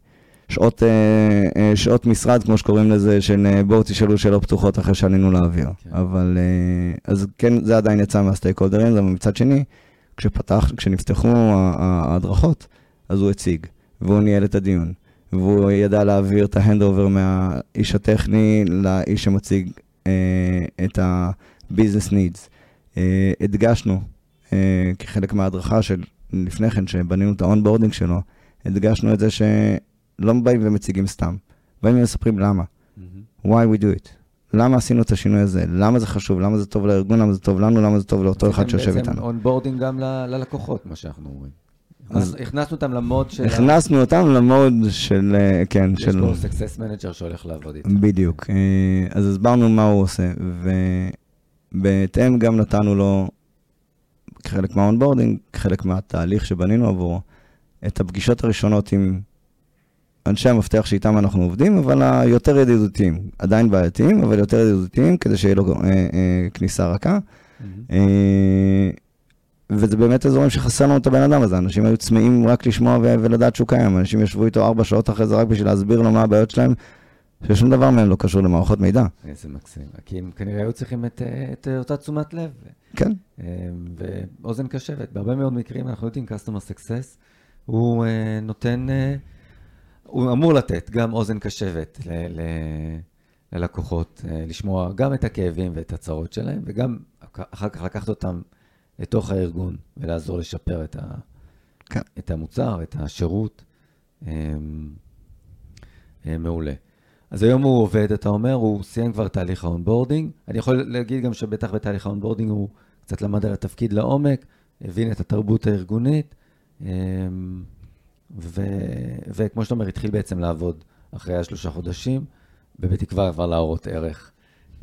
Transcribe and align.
שעות, 0.48 0.82
אה, 0.82 1.76
שעות 1.76 2.06
משרד, 2.06 2.42
כמו 2.42 2.58
שקוראים 2.58 2.90
לזה, 2.90 3.20
של 3.20 3.62
בואו 3.66 3.82
תשאלו 3.82 4.18
שאלות 4.18 4.42
פתוחות 4.42 4.78
אחרי 4.78 4.94
שעלינו 4.94 5.30
לאוויר. 5.30 5.68
כן. 5.82 5.90
אבל, 5.92 6.38
אז 7.04 7.26
כן, 7.38 7.64
זה 7.64 7.76
עדיין 7.76 8.00
יצא 8.00 8.22
מהסטייק 8.22 8.58
הולדרים, 8.58 8.86
אבל 8.86 9.00
מצד 9.00 9.36
שני, 9.36 9.64
כשפתח, 10.16 10.72
כשנפתחו 10.76 11.28
ההדרכות, 11.28 12.66
אז 13.08 13.20
הוא 13.20 13.30
הציג, 13.30 13.66
והוא 14.00 14.20
ניהל 14.20 14.44
את 14.44 14.54
הדיון, 14.54 14.92
והוא 15.32 15.70
ידע 15.70 16.04
להעביר 16.04 16.44
את 16.44 16.56
ה 16.56 16.62
handover 16.62 17.08
מהאיש 17.08 17.94
הטכני 17.94 18.64
לאיש 18.68 19.24
שמציג 19.24 19.70
את 20.84 20.98
ה-business 20.98 22.10
needs. 22.10 22.48
הדגשנו, 23.40 24.00
כחלק 24.98 25.32
מההדרכה 25.32 25.82
של 25.82 26.02
לפני 26.32 26.70
כן, 26.70 26.86
שבנינו 26.86 27.32
את 27.32 27.40
ה 27.42 27.47
onboarding 27.47 27.92
שלו, 27.92 28.20
הדגשנו 28.64 29.12
את 29.12 29.18
זה 29.18 29.30
שלא 29.30 30.32
באים 30.42 30.60
ומציגים 30.66 31.06
סתם, 31.06 31.36
באים 31.82 31.98
ומספרים 31.98 32.38
למה, 32.38 32.62
מהמם. 32.96 33.56
why 33.56 33.76
we 33.76 33.80
do 33.80 34.00
it. 34.00 34.08
למה 34.54 34.76
עשינו 34.76 35.02
את 35.02 35.12
השינוי 35.12 35.40
הזה, 35.40 35.64
למה 35.68 35.98
זה 35.98 36.06
חשוב, 36.06 36.40
למה 36.40 36.58
זה 36.58 36.66
טוב 36.66 36.86
לארגון, 36.86 37.18
למה 37.18 37.32
זה 37.32 37.38
טוב 37.40 37.60
לנו, 37.60 37.80
למה 37.82 37.98
זה 37.98 38.04
טוב 38.04 38.24
לאותו 38.24 38.50
אחד 38.50 38.68
שיושב 38.68 38.90
בעצם 38.94 39.10
איתנו. 39.10 39.22
onboarding 39.22 39.80
גם 39.80 39.98
ללקוחות, 39.98 40.86
מה 40.86 40.96
שאנחנו 40.96 41.28
אומרים. 41.34 41.50
אז- 42.10 42.34
הכנס- 42.34 42.40
הכנסנו 42.42 42.74
אותם 42.76 42.92
למוד 42.92 43.30
של... 43.30 43.44
הכנסנו 43.44 44.00
אותם 44.00 44.28
למוד 44.28 44.72
של, 44.88 45.36
אה, 45.38 45.62
כן, 45.70 45.90
יש 45.98 46.04
של... 46.04 46.20
פה 46.20 46.32
success 46.34 46.78
manager 46.78 47.12
שהולך 47.12 47.46
לעבוד 47.46 47.74
איתם. 47.74 48.00
בדיוק. 48.00 48.46
אה, 48.50 48.54
אז 49.10 49.26
הסברנו 49.26 49.68
מה 49.68 49.84
הוא 49.90 50.02
עושה, 50.02 50.32
ובהתאם 51.74 52.38
גם 52.38 52.56
נתנו 52.56 52.94
לו, 52.94 53.28
כחלק 54.46 54.76
מה 54.76 54.86
onboarding, 54.86 55.38
כחלק 55.52 55.84
מהתהליך 55.84 56.46
שבנינו 56.46 56.88
עבורו, 56.88 57.20
את 57.86 58.00
הפגישות 58.00 58.44
הראשונות 58.44 58.92
עם 58.92 59.20
אנשי 60.26 60.48
המפתח 60.48 60.86
שאיתם 60.86 61.18
אנחנו 61.18 61.42
עובדים, 61.42 61.78
אבל 61.78 62.02
היותר 62.02 62.58
ידידותיים. 62.58 63.18
עדיין 63.38 63.70
בעייתיים, 63.70 64.22
אבל 64.22 64.38
יותר 64.38 64.60
ידידותיים, 64.60 65.16
כדי 65.16 65.36
שיהיה 65.36 65.54
לו 65.54 65.74
אה, 65.74 65.88
אה, 65.90 66.48
כניסה 66.54 66.88
רכה. 66.88 67.18
מהמם. 67.60 67.82
אה, 67.90 68.90
וזה 69.70 69.96
באמת 69.96 70.26
אזורים 70.26 70.50
שחסר 70.50 70.84
לנו 70.84 70.96
את 70.96 71.06
הבן 71.06 71.22
אדם 71.22 71.42
הזה, 71.42 71.58
אנשים 71.58 71.86
היו 71.86 71.96
צמאים 71.96 72.48
רק 72.48 72.66
לשמוע 72.66 72.98
ו- 73.02 73.14
ולדעת 73.20 73.56
שהוא 73.56 73.68
קיים, 73.68 73.98
אנשים 73.98 74.20
ישבו 74.20 74.44
איתו 74.44 74.66
ארבע 74.66 74.84
שעות 74.84 75.10
אחרי 75.10 75.26
זה 75.26 75.34
רק 75.34 75.46
בשביל 75.46 75.66
להסביר 75.66 76.02
לו 76.02 76.10
מה 76.10 76.22
הבעיות 76.22 76.50
שלהם, 76.50 76.74
ששום 77.48 77.70
דבר 77.70 77.90
מהם 77.90 78.08
לא 78.08 78.16
קשור 78.18 78.40
למערכות 78.40 78.80
מידע. 78.80 79.06
איזה 79.24 79.48
מקסים. 79.48 79.86
כי 80.04 80.18
הם 80.18 80.30
כנראה 80.30 80.60
היו 80.60 80.72
צריכים 80.72 81.04
את, 81.04 81.22
אה, 81.22 81.52
את 81.52 81.68
אותה 81.78 81.96
תשומת 81.96 82.34
לב. 82.34 82.50
כן, 82.96 83.12
אה, 83.40 83.68
ואוזן 84.42 84.66
קשבת. 84.66 85.12
בהרבה 85.12 85.36
מאוד 85.36 85.52
מקרים 85.52 85.88
אנחנו 85.88 86.06
יודעים, 86.06 86.26
customer 86.28 86.70
success, 86.70 87.16
הוא 87.66 88.04
אה, 88.06 88.40
נותן, 88.42 88.86
אה, 88.90 89.16
הוא 90.02 90.32
אמור 90.32 90.54
לתת 90.54 90.90
גם 90.90 91.12
אוזן 91.12 91.38
קשבת 91.38 91.98
ל, 92.06 92.10
ל, 92.12 92.40
ללקוחות, 93.52 94.24
לשמוע 94.48 94.92
גם 94.94 95.14
את 95.14 95.24
הכאבים 95.24 95.72
ואת 95.74 95.92
הצרות 95.92 96.32
שלהם, 96.32 96.62
וגם 96.64 96.98
אחר 97.32 97.68
כך 97.68 97.82
לקחת 97.82 98.08
אותם 98.08 98.42
לתוך 98.98 99.30
הארגון 99.30 99.76
ולעזור 99.96 100.38
לשפר 100.38 100.84
את, 100.84 100.96
ה, 100.96 101.14
כן. 101.86 102.00
את 102.18 102.30
המוצר, 102.30 102.82
את 102.82 102.96
השירות. 102.98 103.64
אה, 106.26 106.38
מעולה. 106.38 106.72
אז 107.30 107.42
היום 107.42 107.62
הוא 107.62 107.82
עובד, 107.82 108.12
אתה 108.12 108.28
אומר, 108.28 108.52
הוא 108.52 108.82
סיים 108.82 109.12
כבר 109.12 109.28
תהליך 109.28 109.64
ה 109.64 109.70
onboarding. 109.70 110.30
אני 110.48 110.58
יכול 110.58 110.82
להגיד 110.92 111.22
גם 111.22 111.32
שבטח 111.32 111.70
בתהליך 111.70 112.06
ה 112.06 112.10
onboarding 112.10 112.50
הוא 112.50 112.68
קצת 113.04 113.22
למד 113.22 113.46
על 113.46 113.52
התפקיד 113.52 113.92
לעומק, 113.92 114.46
הבין 114.80 115.12
את 115.12 115.20
התרבות 115.20 115.66
הארגונית, 115.66 116.34
אמ, 116.80 117.64
ו, 118.38 118.62
וכמו 119.26 119.64
שאתה 119.64 119.74
אומר, 119.74 119.86
התחיל 119.86 120.10
בעצם 120.10 120.38
לעבוד 120.38 120.84
אחרי 121.12 121.36
השלושה 121.36 121.70
חודשים, 121.70 122.24
ובתקווה 122.80 123.32
כבר 123.32 123.46
להראות 123.46 123.86
ערך 123.86 124.32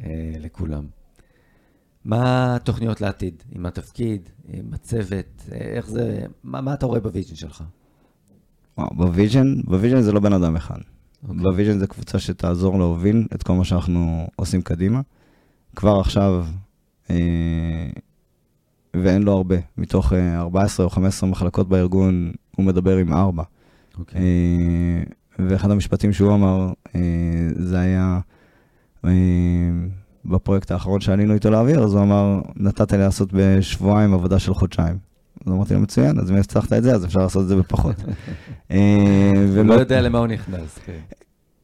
אה, 0.03 0.33
לכולם. 0.39 0.87
מה 2.05 2.55
התוכניות 2.55 3.01
לעתיד 3.01 3.43
עם 3.51 3.65
התפקיד, 3.65 4.29
עם 4.47 4.73
הצוות, 4.73 5.49
אה, 5.51 5.57
איך 5.57 5.87
זה, 5.87 6.25
מה, 6.43 6.61
מה 6.61 6.73
אתה 6.73 6.85
רואה 6.85 6.99
ב 6.99 7.04
vision 7.04 7.35
שלך? 7.35 7.63
ב 8.77 8.88
vision, 8.88 9.61
ב 9.63 9.69
vision 9.69 10.01
זה 10.01 10.11
לא 10.11 10.19
בן 10.19 10.33
אדם 10.33 10.55
אחד. 10.55 10.79
ב 11.23 11.31
vision 11.31 11.79
זה 11.79 11.87
קבוצה 11.87 12.19
שתעזור 12.19 12.77
להוביל 12.77 13.27
את 13.35 13.43
כל 13.43 13.53
מה 13.53 13.63
שאנחנו 13.63 14.27
עושים 14.35 14.61
קדימה. 14.61 15.01
כבר 15.75 15.99
עכשיו, 15.99 16.45
אה, 17.09 17.89
ואין 18.93 19.23
לו 19.23 19.31
הרבה, 19.31 19.55
מתוך 19.77 20.13
אה, 20.13 20.39
14 20.39 20.85
או 20.85 20.89
15 20.89 21.29
מחלקות 21.29 21.69
בארגון, 21.69 22.31
הוא 22.55 22.65
מדבר 22.65 22.97
עם 22.97 23.13
ארבע. 23.13 23.43
אוקיי. 23.99 24.21
אה, 24.21 25.03
ואחד 25.39 25.71
המשפטים 25.71 26.13
שהוא 26.13 26.33
אמר, 26.33 26.73
אה, 26.95 27.01
זה 27.55 27.79
היה 27.79 28.19
אה, 29.05 29.11
בפרויקט 30.25 30.71
האחרון 30.71 31.01
שעלינו 31.01 31.33
איתו 31.33 31.49
לאוויר, 31.49 31.83
אז 31.83 31.93
הוא 31.93 32.01
אמר, 32.01 32.41
נתת 32.55 32.91
לי 32.91 32.97
לעשות 32.97 33.29
בשבועיים 33.33 34.13
עבודה 34.13 34.39
של 34.39 34.53
חודשיים. 34.53 35.12
אז 35.45 35.53
אמרתי 35.53 35.73
לו, 35.73 35.79
מצוין, 35.79 36.19
אז 36.19 36.31
אם 36.31 36.35
הצלחת 36.35 36.73
את 36.73 36.83
זה, 36.83 36.95
אז 36.95 37.05
אפשר 37.05 37.19
לעשות 37.19 37.43
את 37.43 37.47
זה 37.47 37.55
בפחות. 37.55 37.95
אה, 38.71 39.31
הוא 39.57 39.65
לא 39.65 39.73
יודע 39.73 40.01
למה 40.01 40.19
הוא 40.19 40.27
נכנס, 40.27 40.79
כן. 40.85 40.99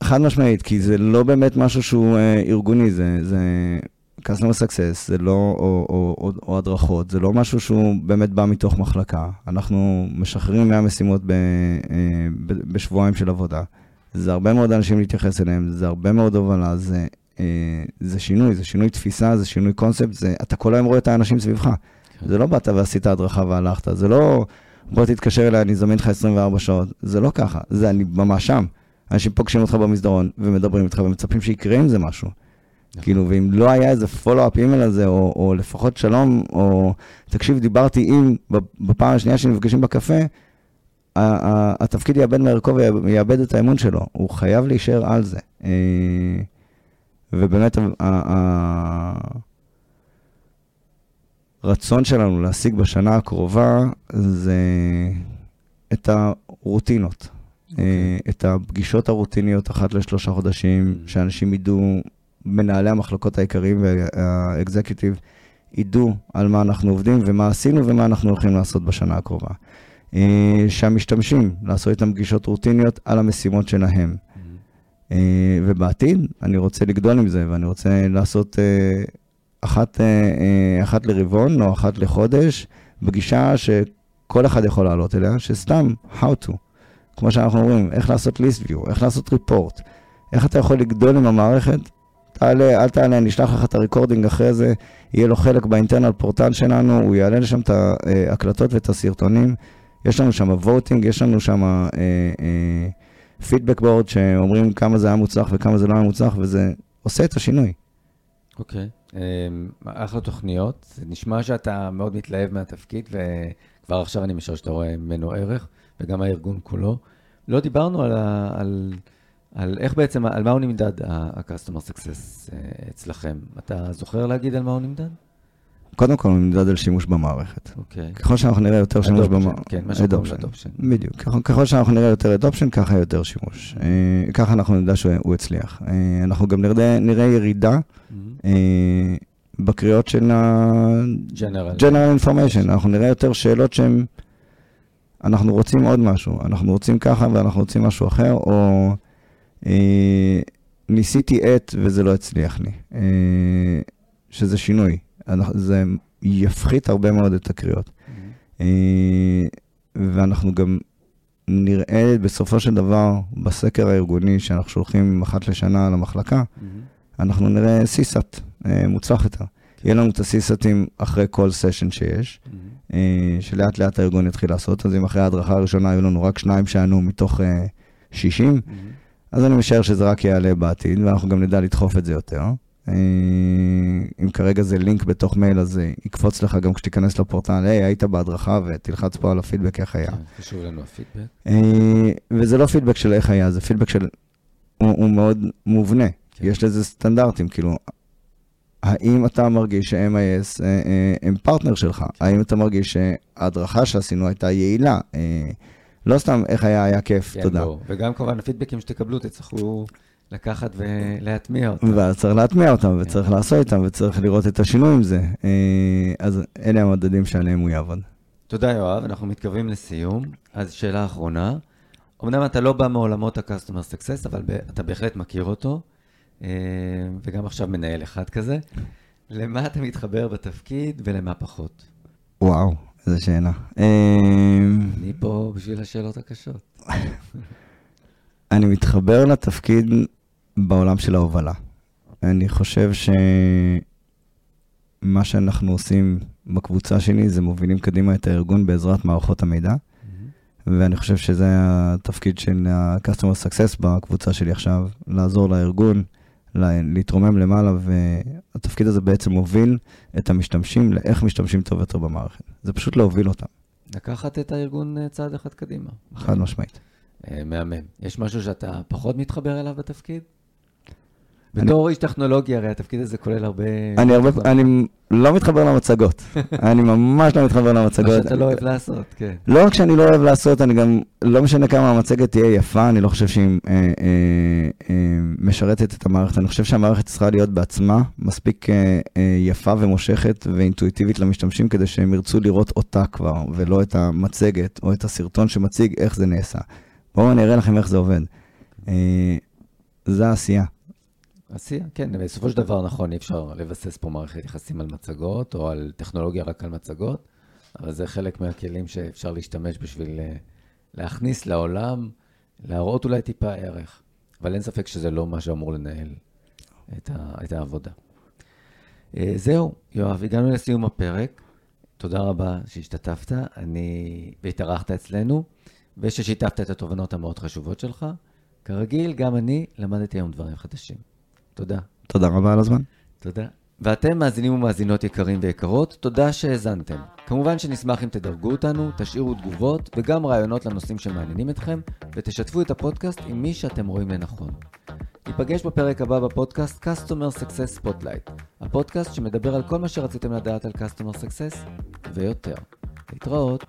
חד 0.03 0.21
משמעית, 0.21 0.61
כי 0.61 0.81
זה 0.81 0.97
לא 0.97 1.23
באמת 1.23 1.57
משהו 1.57 1.83
שהוא 1.83 2.17
אה, 2.17 2.43
ארגוני, 2.47 2.91
זה, 2.91 3.79
customer 4.21 4.53
success, 4.63 5.07
זה 5.07 5.17
לא, 5.17 5.55
או, 5.59 5.85
או, 5.89 6.15
או, 6.17 6.31
או 6.47 6.57
הדרכות, 6.57 7.11
זה 7.11 7.19
לא 7.19 7.33
משהו 7.33 7.59
שהוא 7.59 7.95
באמת 8.03 8.29
בא 8.29 8.45
מתוך 8.45 8.79
מחלקה. 8.79 9.29
אנחנו 9.47 10.07
משחררים 10.15 10.67
מהמשימות 10.69 11.21
ב, 11.25 11.31
אה, 11.31 11.35
ב, 12.45 12.53
בשבועיים 12.73 13.15
של 13.15 13.29
עבודה. 13.29 13.63
זה 14.13 14.31
הרבה 14.31 14.53
מאוד 14.53 14.71
אנשים 14.71 14.99
להתייחס 14.99 15.41
אליהם, 15.41 15.69
זה 15.69 15.87
הרבה 15.87 16.11
מאוד 16.11 16.35
הובלה, 16.35 16.77
זה, 16.77 17.07
זה 17.99 18.19
שינוי, 18.19 18.55
זה 18.55 18.65
שינוי 18.65 18.89
תפיסה, 18.89 19.37
זה 19.37 19.45
שינוי 19.45 19.73
קונספט, 19.73 20.13
זה, 20.13 20.33
אתה 20.41 20.55
כל 20.55 20.75
היום 20.75 20.85
רואה 20.85 20.97
את 20.97 21.07
האנשים 21.07 21.39
סביבך. 21.39 21.69
זה 22.25 22.37
לא 22.37 22.45
באת 22.45 22.67
ועשית 22.67 23.07
הדרכה 23.07 23.43
והלכת, 23.45 23.97
זה 23.97 24.07
לא 24.07 24.45
בוא 24.91 25.05
תתקשר 25.05 25.47
אליי, 25.47 25.61
אני 25.61 25.71
אזמין 25.71 25.99
לך 25.99 26.07
24 26.07 26.59
שעות, 26.59 26.87
זה 27.01 27.19
לא 27.19 27.31
ככה, 27.35 27.59
זה 27.69 27.89
אני 27.89 28.05
ממש 28.13 28.47
שם. 28.47 28.65
אנשים 29.11 29.31
פוגשים 29.31 29.61
אותך 29.61 29.73
במסדרון 29.73 30.29
ומדברים 30.37 30.85
איתך 30.85 30.99
ומצפים 31.05 31.41
שיקרה 31.41 31.75
עם 31.75 31.87
זה 31.87 31.99
משהו. 31.99 32.27
נכון. 32.91 33.03
כאילו, 33.03 33.29
ואם 33.29 33.49
לא 33.51 33.69
היה 33.69 33.89
איזה 33.89 34.07
פולו-אפ 34.07 34.57
אימייל 34.57 34.81
על 34.81 34.91
זה, 34.91 35.05
או, 35.05 35.33
או 35.35 35.55
לפחות 35.55 35.97
שלום, 35.97 36.43
או 36.53 36.93
תקשיב, 37.29 37.59
דיברתי 37.59 38.05
עם, 38.09 38.35
בפעם 38.79 39.15
השנייה 39.15 39.37
שנפגשים 39.37 39.81
בקפה, 39.81 40.19
התפקיד 41.15 42.17
יאבד 42.17 42.41
מערכו 42.41 42.75
ויאבד 43.03 43.39
את 43.39 43.53
האמון 43.55 43.77
שלו, 43.77 44.05
הוא 44.11 44.29
חייב 44.29 44.67
להישאר 44.67 45.13
על 45.13 45.23
זה. 45.23 45.39
אה, 45.63 45.69
ובאמת, 47.33 47.77
הרצון 51.63 52.05
שלנו 52.05 52.41
להשיג 52.41 52.75
בשנה 52.75 53.15
הקרובה 53.15 53.79
זה 54.13 54.61
את 55.93 56.09
הרוטינות. 56.09 57.27
אה, 57.79 58.17
את 58.29 58.45
הפגישות 58.45 59.09
הרוטיניות 59.09 59.71
אחת 59.71 59.93
לשלושה 59.93 60.31
חודשים, 60.31 60.95
Mm. 61.05 61.09
שאנשים 61.09 61.53
ידעו, 61.53 62.01
מנהלי 62.45 62.89
המחלקות 62.89 63.37
העיקריים 63.37 63.81
והאקזקיוטיב, 63.81 65.19
ידעו 65.73 66.15
על 66.33 66.47
מה 66.47 66.61
אנחנו 66.61 66.91
עובדים 66.91 67.19
ומה 67.25 67.47
עשינו 67.47 67.87
ומה 67.87 68.05
אנחנו 68.05 68.29
הולכים 68.29 68.53
לעשות 68.53 68.85
בשנה 68.85 69.17
הקרובה. 69.17 69.49
אה, 70.13 70.65
שהמשתמשים, 70.69 71.55
לעשות 71.63 71.91
איתם 71.91 72.13
פגישות 72.13 72.45
רוטיניות 72.45 72.99
על 73.05 73.19
המשימות 73.19 73.67
שלהם. 73.67 74.15
אה, 75.11 75.59
ובעתיד, 75.65 76.27
אני 76.43 76.57
רוצה 76.57 76.85
לגדול 76.85 77.19
עם 77.19 77.27
זה, 77.27 77.45
ואני 77.49 77.65
רוצה 77.65 78.07
לעשות 78.07 78.59
אחת, 79.61 80.01
אה, 80.01 80.05
אה, 80.05 80.83
אחת 80.83 81.05
לרבעון 81.05 81.61
או 81.61 81.73
אחת 81.73 81.97
לחודש, 81.97 82.67
פגישה 83.05 83.57
שכל 83.57 84.45
אחד 84.45 84.65
יכול 84.65 84.85
לעלות 84.85 85.15
אליה, 85.15 85.39
שסתם, 85.39 85.93
how 86.21 86.47
to. 86.47 86.53
כמו 87.17 87.31
שאנחנו 87.31 87.59
אומרים, 87.59 87.91
איך 87.91 88.09
לעשות 88.09 88.39
list 88.39 88.67
view, 88.67 88.89
איך 88.89 89.03
לעשות 89.03 89.33
report, 89.33 89.81
איך 90.33 90.45
אתה 90.45 90.59
יכול 90.59 90.77
לגדול 90.77 91.17
עם 91.17 91.27
המערכת, 91.27 91.79
תעלה, 92.33 92.83
אל 92.83 92.89
תעלה, 92.89 93.19
נשלח 93.19 93.53
לך 93.53 93.63
את 93.63 93.75
הריקורדינג 93.75 94.25
אחרי 94.25 94.53
זה, 94.53 94.73
יהיה 95.13 95.27
לו 95.27 95.35
חלק 95.35 95.65
באינטרנל 95.65 96.11
פורטל 96.11 96.53
שלנו, 96.53 96.99
הוא 96.99 97.15
יעלה 97.15 97.39
לשם 97.39 97.59
את 97.59 97.69
ההקלטות 97.69 98.73
ואת 98.73 98.89
הסרטונים, 98.89 99.55
יש 100.05 100.19
לנו 100.19 100.31
שם 100.31 100.51
voting, 100.51 101.05
יש 101.05 101.21
לנו 101.21 101.39
שם 101.39 101.63
אה, 101.63 101.89
אה, 102.39 102.87
פידבק 103.47 103.81
בורד 103.81 104.09
שאומרים 104.09 104.73
כמה 104.73 104.97
זה 104.97 105.07
היה 105.07 105.15
מוצלח 105.15 105.49
וכמה 105.51 105.77
זה 105.77 105.87
לא 105.87 105.93
היה 105.93 106.03
מוצלח, 106.03 106.37
וזה 106.37 106.73
עושה 107.03 107.25
את 107.25 107.33
השינוי. 107.33 107.73
אוקיי. 108.59 108.81
אמ, 108.81 108.98
אחלה 109.85 110.21
תוכניות. 110.21 110.99
נשמע 111.05 111.43
שאתה 111.43 111.91
מאוד 111.91 112.15
מתלהב 112.15 112.53
מהתפקיד, 112.53 113.09
וכבר 113.11 114.01
עכשיו 114.01 114.23
אני 114.23 114.33
משער 114.33 114.55
שאתה 114.55 114.71
רואה 114.71 114.97
ממנו 114.97 115.31
ערך, 115.31 115.67
וגם 115.99 116.21
הארגון 116.21 116.59
כולו. 116.63 116.97
לא 117.47 117.59
דיברנו 117.59 118.01
על, 118.01 118.11
על, 118.53 118.93
על 119.55 119.77
איך 119.79 119.93
בעצם, 119.93 120.25
על 120.25 120.43
מה 120.43 120.51
הוא 120.51 120.59
נמדד, 120.59 121.01
ה-customer 121.01 121.91
success 121.91 122.53
אה, 122.53 122.59
אצלכם. 122.89 123.39
אתה 123.57 123.93
זוכר 123.93 124.25
להגיד 124.25 124.55
על 124.55 124.63
מה 124.63 124.71
הוא 124.71 124.81
נמדד? 124.81 125.09
קודם 125.99 126.17
כל, 126.17 126.29
הוא 126.29 126.37
נמדד 126.37 126.69
על 126.69 126.75
שימוש 126.75 127.05
במערכת. 127.05 127.69
אוקיי. 127.77 128.11
ככל 128.15 128.37
שאנחנו 128.37 128.61
נראה 128.61 128.77
יותר 128.77 129.01
שימוש 129.01 129.27
במערכת, 129.27 129.67
כן, 129.69 129.81
מה 129.85 129.95
שקוראים 129.95 130.33
adoption. 130.33 130.69
בדיוק. 130.79 131.15
ככל- 131.15 131.41
ככל 131.43 131.65
שאנחנו 131.65 131.93
נראה 131.93 132.07
יותר 132.07 132.33
אדופשן, 132.35 132.69
ככה 132.69 132.97
יותר 132.97 133.23
שימוש. 133.23 133.75
אה, 133.81 134.31
ככה 134.33 134.53
אנחנו 134.53 134.75
נדע 134.81 134.95
שהוא 134.95 135.33
הצליח. 135.33 135.81
אה, 135.87 135.93
אנחנו 136.23 136.47
גם 136.47 136.61
נראה, 136.61 136.99
נראה 136.99 137.25
ירידה 137.25 137.69
מהמם. 138.11 138.33
אה, 138.45 139.15
בקריאות 139.59 140.07
של 140.07 140.31
General. 140.31 140.33
ה-General 140.33 142.23
Information. 142.25 142.61
אנחנו 142.69 142.89
נראה 142.89 143.07
יותר 143.07 143.33
שאלות 143.33 143.73
שהן, 143.73 144.05
אנחנו 145.23 145.53
רוצים 145.53 145.83
עוד 145.83 145.99
משהו, 145.99 146.39
אנחנו 146.45 146.71
רוצים 146.71 146.99
ככה 146.99 147.27
ואנחנו 147.33 147.59
רוצים 147.59 147.83
משהו 147.83 148.07
אחר, 148.07 148.33
או 148.33 148.89
אה, 149.65 150.39
ניסיתי 150.89 151.55
את 151.55 151.75
וזה 151.77 152.03
לא 152.03 152.13
הצליח 152.13 152.59
לי, 152.59 152.71
אה, 152.95 152.99
שזה 154.29 154.57
שינוי. 154.57 154.97
זה 155.53 155.83
יפחית 156.21 156.89
הרבה 156.89 157.11
מאוד 157.11 157.33
את 157.33 157.49
הקריאות. 157.49 157.89
מהמם. 158.07 158.29
אה, 158.61 159.47
ואנחנו 159.95 160.53
גם 160.53 160.77
נראה 161.47 162.15
בסופו 162.21 162.59
של 162.59 162.73
דבר 162.73 163.19
בסקר 163.33 163.87
הארגוני 163.87 164.39
שאנחנו 164.39 164.69
שולחים 164.69 165.21
אחת 165.21 165.47
לשנה 165.47 165.89
למחלקה, 165.89 166.43
מהמם. 166.61 166.81
אנחנו 167.19 167.49
נראה 167.49 167.85
סיסאט 167.85 168.39
אה, 168.65 168.87
מוצלח 168.87 169.23
יותר. 169.23 169.45
יהיה 169.83 169.95
לנו 169.95 170.09
את 170.09 170.19
הסיסאטים 170.19 170.87
אחרי 170.97 171.25
כל 171.29 171.51
סשן 171.51 171.91
שיש, 171.91 172.39
אה, 172.93 173.37
שלאט 173.39 173.77
לאט 173.77 173.99
הארגון 173.99 174.27
יתחיל 174.27 174.49
לעשות, 174.49 174.85
אז 174.85 174.95
אם 174.95 175.03
אחרי 175.03 175.21
ההדרכה 175.21 175.53
הראשונה 175.53 175.89
היו 175.89 176.01
לנו 176.01 176.23
רק 176.23 176.37
שניים 176.37 176.67
שענו 176.67 177.01
מתוך 177.01 177.41
אה, 177.41 177.65
60, 178.11 178.61
אז 179.31 179.45
אני 179.45 179.55
משער 179.55 179.81
שזה 179.81 180.09
רק 180.11 180.25
יעלה 180.25 180.55
בעתיד, 180.55 180.99
ואנחנו 180.99 181.29
גם 181.29 181.43
נדע 181.43 181.61
לדחוף 181.61 181.97
את 181.97 182.05
זה 182.05 182.13
יותר. 182.13 182.41
אה, 182.89 184.23
אם 184.23 184.29
כרגע 184.29 184.63
זה 184.63 184.77
לינק 184.77 185.03
בתוך 185.03 185.37
מייל, 185.37 185.59
אז 185.59 185.81
יקפוץ 186.05 186.43
לך 186.43 186.55
גם 186.55 186.73
כשתיכנס 186.73 187.19
לפורטל, 187.19 187.65
היי, 187.65 187.83
היית 187.83 188.03
בהדרכה 188.03 188.59
ותלחץ 188.65 189.15
פה 189.15 189.31
על 189.31 189.39
הפידבק 189.39 189.79
איך 189.79 189.95
היה. 189.95 190.11
כן, 190.11 190.17
חשוב 190.37 190.63
לנו 190.63 190.81
הפידבק. 190.81 191.29
אה, 191.47 192.11
וזה 192.31 192.57
לא 192.57 192.65
פידבק 192.65 192.97
של 192.97 193.13
איך 193.13 193.29
היה, 193.29 193.51
זה 193.51 193.61
פידבק 193.61 193.89
של... 193.89 194.07
הוא, 194.77 195.09
מאוד 195.09 195.45
מובנה. 195.65 196.07
כן. 196.31 196.47
יש 196.47 196.63
לזה 196.63 196.83
סטנדרטים, 196.83 197.47
כאילו, 197.47 197.77
האם 198.83 199.25
אתה 199.25 199.49
מרגיש 199.49 199.89
ש-MIS 199.89 200.63
אה, 200.63 201.13
הם 201.21 201.35
פרטנר 201.43 201.75
שלך? 201.75 202.05
האם 202.19 202.41
אתה 202.41 202.55
מרגיש 202.55 202.97
שההדרכה 202.97 203.85
שעשינו 203.85 204.27
הייתה 204.27 204.51
יעילה? 204.51 204.99
לא 206.05 206.17
סתם 206.17 206.43
איך 206.47 206.63
היה, 206.63 206.83
היה 206.83 207.01
כיף, 207.01 207.33
כן, 207.33 207.41
תודה. 207.41 207.59
ברור. 207.59 207.81
וגם 207.87 208.13
כמובן 208.13 208.39
הפידבקים 208.39 208.79
שתקבלו, 208.79 209.19
תצטרכו 209.19 209.85
לקחת 210.31 210.71
ולהטמיע 210.75 211.69
אותם. 211.69 211.97
ואז 211.97 212.17
צריך 212.17 212.35
להטמיע 212.35 212.71
אותם, 212.71 212.97
וצריך 212.99 213.31
לעשות 213.31 213.59
איתם, 213.59 213.81
וצריך 213.85 214.21
לראות 214.21 214.47
את 214.47 214.59
השינוי 214.59 214.93
עם 214.93 215.03
זה. 215.03 215.21
אה, 215.43 216.13
אז 216.19 216.41
אלה 216.65 216.81
המדדים 216.81 217.25
שעליהם 217.25 217.59
הוא 217.59 217.69
יעבוד. 217.69 217.99
תודה, 218.47 218.71
יואב. 218.71 219.03
אנחנו 219.03 219.27
מתקרבים 219.27 219.69
לסיום. 219.69 220.23
אז 220.53 220.71
שאלה 220.71 221.05
אחרונה. 221.05 221.57
אמנם 222.23 222.45
אתה 222.45 222.61
לא 222.61 222.73
בא 222.73 222.87
מעולמות 222.87 223.37
ה-Customer 223.37 223.93
Success, 223.93 224.25
אבל 224.25 224.41
אתה 224.69 224.83
בהחלט 224.83 225.15
מכיר 225.15 225.43
אותו, 225.43 225.81
אה, 226.43 226.49
וגם 227.23 227.45
עכשיו 227.45 227.67
מנהל 227.67 228.03
אחד 228.03 228.29
כזה. 228.29 228.57
למה 229.29 229.65
אתה 229.65 229.81
מתחבר 229.81 230.27
בתפקיד 230.27 231.01
ולמה 231.05 231.33
פחות? 231.33 231.85
וואו, 232.41 232.75
איזה 233.07 233.21
שאלה. 233.21 233.51
אה, 233.79 234.57
אני 234.97 235.13
פה 235.19 235.51
בשביל 235.55 235.81
השאלות 235.81 236.17
הקשות. 236.17 236.85
אני 238.51 238.65
מתחבר 238.65 239.25
לתפקיד 239.25 239.85
בעולם 240.67 240.97
של 240.97 241.15
ההובלה. 241.15 241.53
אני 242.23 242.49
חושב 242.49 242.91
שמה 245.03 245.23
שאנחנו 245.23 245.71
עושים 245.71 246.19
בקבוצה 246.47 246.99
שלי 246.99 247.29
זה 247.29 247.41
מובילים 247.41 247.79
קדימה 247.79 248.15
את 248.15 248.27
הארגון 248.27 248.65
בעזרת 248.65 249.05
מערכות 249.05 249.43
המידע, 249.43 249.73
ואני 250.67 250.95
חושב 250.95 251.17
שזה 251.17 251.45
התפקיד 251.59 252.37
של 252.37 252.67
ה-Customer 252.69 253.45
Success 253.47 253.77
בקבוצה 253.79 254.33
שלי 254.33 254.51
עכשיו, 254.51 254.89
לעזור 255.07 255.49
לארגון, 255.49 256.03
לה- 256.55 256.81
להתרומם 256.81 257.37
למעלה, 257.37 257.71
והתפקיד 257.79 258.87
הזה 258.87 259.01
בעצם 259.01 259.31
מוביל 259.31 259.77
את 260.17 260.29
המשתמשים 260.29 260.93
לאיך 260.93 261.23
משתמשים 261.23 261.61
טוב 261.61 261.79
יותר 261.79 261.97
במערכת. 261.97 262.43
זה 262.63 262.73
פשוט 262.73 262.95
להוביל 262.95 263.27
אותם, 263.29 263.45
לקחת 263.95 264.39
את 264.39 264.51
הארגון 264.51 264.97
אה, 264.97 265.09
צעד 265.09 265.33
אחד 265.33 265.53
קדימה. 265.53 265.89
חד 266.15 266.37
משמעית. 266.37 266.79
אה, 267.31 267.43
מהמם. 267.43 267.81
יש 267.99 268.19
משהו 268.19 268.41
שאתה 268.43 268.81
פחות 268.87 269.17
מתחבר 269.17 269.59
אליו 269.59 269.75
בתפקיד? 269.75 270.21
בתור 271.53 271.89
איש 271.89 271.97
טכנולוגיה, 271.97 272.57
הרי 272.57 272.67
התפקיד 272.67 273.01
הזה 273.01 273.17
כולל 273.17 273.45
הרבה... 273.45 273.63
אני 273.97 274.15
הרבה, 274.15 274.29
אני 274.51 274.87
לא 275.11 275.33
מתחבר 275.33 275.63
למצגות. 275.63 276.23
אני 276.71 276.81
ממש 276.81 277.35
לא 277.35 277.45
מתחבר 277.45 277.73
מה 277.73 277.83
למצגות. 277.83 278.23
שאתה 278.23 278.35
לא 278.35 278.45
אוהב 278.45 278.63
לעשות, 278.63 279.05
כן. 279.15 279.35
לא 279.47 279.65
רק 279.65 279.73
שאני 279.73 279.95
לא 279.95 280.09
אוהב 280.09 280.21
לעשות, 280.21 280.61
אני 280.61 280.73
גם, 280.73 280.99
לא 281.23 281.41
משנה 281.41 281.67
כמה 281.67 281.91
המצגת 281.91 282.31
תהיה 282.31 282.55
יפה, 282.55 282.89
אני 282.89 283.01
לא 283.01 283.09
חושב 283.09 283.27
שהיא 283.27 283.59
אה, 283.67 283.73
אה, 283.73 283.83
אה, 284.89 284.95
משרתת 285.39 285.93
את 285.93 286.05
המערכת. 286.05 286.37
אני 286.37 286.47
חושב 286.47 286.63
שהמערכת 286.63 287.05
צריכה 287.05 287.29
להיות 287.29 287.49
בעצמה 287.49 288.01
מספיק 288.19 288.69
אה, 288.69 288.99
אה, 289.17 289.37
יפה 289.39 289.73
ומושכת 289.79 290.47
ואינטואיטיבית 290.53 291.19
למשתמשים, 291.19 291.69
כדי 291.69 291.87
שהם 291.87 292.13
ירצו 292.13 292.39
לראות 292.39 292.71
אותה 292.75 293.05
כבר, 293.11 293.43
ולא 293.53 293.81
את 293.81 293.95
המצגת 293.95 294.79
או 294.83 294.93
את 294.93 295.03
הסרטון 295.03 295.47
שמציג 295.47 295.93
איך 295.97 296.15
זה 296.15 296.25
נעשה. 296.25 296.59
בואו 297.15 297.31
אני 297.31 297.43
אראה 297.43 297.55
לכם 297.55 297.77
איך 297.77 297.87
זה 297.87 297.97
עובד. 297.97 298.21
אה, 298.87 299.37
זה 300.05 300.27
העשייה. 300.27 300.63
עשייה, 301.49 301.85
כן, 301.93 302.23
בסופו 302.23 302.49
של 302.49 302.57
דבר 302.57 302.81
נכון, 302.81 303.11
אי 303.11 303.17
אפשר 303.17 303.53
לבסס 303.55 303.97
פה 303.97 304.09
מערכת 304.09 304.45
יחסים 304.45 304.81
על 304.81 304.87
מצגות, 304.91 305.55
או 305.55 305.69
על 305.69 305.91
טכנולוגיה 305.95 306.43
רק 306.43 306.63
על 306.63 306.69
מצגות, 306.69 307.27
אבל 307.79 307.91
זה 307.91 308.07
חלק 308.07 308.41
מהכלים 308.41 308.87
שאפשר 308.87 309.31
להשתמש 309.31 309.77
בשביל 309.81 310.19
אה, 310.19 310.35
להכניס 310.93 311.45
לעולם, 311.45 312.09
להראות 312.65 313.05
אולי 313.05 313.21
טיפה 313.21 313.53
ערך, 313.53 314.01
אבל 314.41 314.53
אין 314.53 314.61
ספק 314.61 314.87
שזה 314.87 315.11
לא 315.11 315.27
מה 315.27 315.41
שאמור 315.41 315.73
לנהל 315.73 316.09
את, 316.97 317.09
ה, 317.09 317.43
את 317.43 317.51
העבודה. 317.51 317.91
אה, 319.17 319.33
זהו, 319.35 319.73
יואב, 319.95 320.23
הגענו 320.23 320.49
לסיום 320.49 320.85
הפרק. 320.85 321.41
תודה 321.97 322.19
רבה 322.19 322.59
שהשתתפת, 322.65 323.31
אני... 323.57 324.31
והתארחת 324.43 324.91
אצלנו, 324.91 325.43
וששיתפת 325.97 326.59
את 326.61 326.69
התובנות 326.69 327.13
המאוד 327.13 327.39
חשובות 327.39 327.79
שלך. 327.79 328.05
כרגיל, 328.65 329.13
גם 329.13 329.35
אני 329.35 329.65
למדתי 329.77 330.17
היום 330.17 330.31
דברים 330.31 330.55
חדשים. 330.55 331.08
תודה. 331.59 331.79
תודה 332.07 332.27
רבה 332.27 332.53
על 332.53 332.59
הזמן. 332.59 332.81
תודה. 333.19 333.45
ואתם, 333.81 334.17
מאזינים 334.17 334.53
ומאזינות 334.53 335.03
יקרים 335.03 335.39
ויקרות, 335.41 335.97
תודה 335.99 336.33
שהאזנתם. 336.33 336.95
כמובן 337.27 337.59
שנשמח 337.59 338.03
אם 338.03 338.09
תדרגו 338.09 338.51
אותנו, 338.51 338.91
תשאירו 338.97 339.33
תגובות 339.33 339.89
וגם 339.97 340.25
רעיונות 340.25 340.65
לנושאים 340.65 340.97
שמעניינים 340.97 341.49
אתכם, 341.49 341.79
ותשתפו 342.15 342.61
את 342.61 342.71
הפודקאסט 342.71 343.19
עם 343.27 343.41
מי 343.41 343.53
שאתם 343.53 343.87
רואים 343.87 344.09
לנכון. 344.09 344.49
ניפגש 345.27 345.65
בפרק 345.65 346.01
הבא 346.01 346.19
בפודקאסט 346.19 346.87
Customer 346.87 347.39
Success 347.39 347.85
Spotlight, 347.85 348.31
הפודקאסט 348.61 349.13
שמדבר 349.13 349.55
על 349.55 349.63
כל 349.63 349.77
מה 349.79 349.87
שרציתם 349.87 350.33
לדעת 350.33 350.65
על 350.65 350.71
Customer 350.71 351.15
Success 351.15 351.57
ויותר. 352.13 352.55
להתראות. 353.13 353.65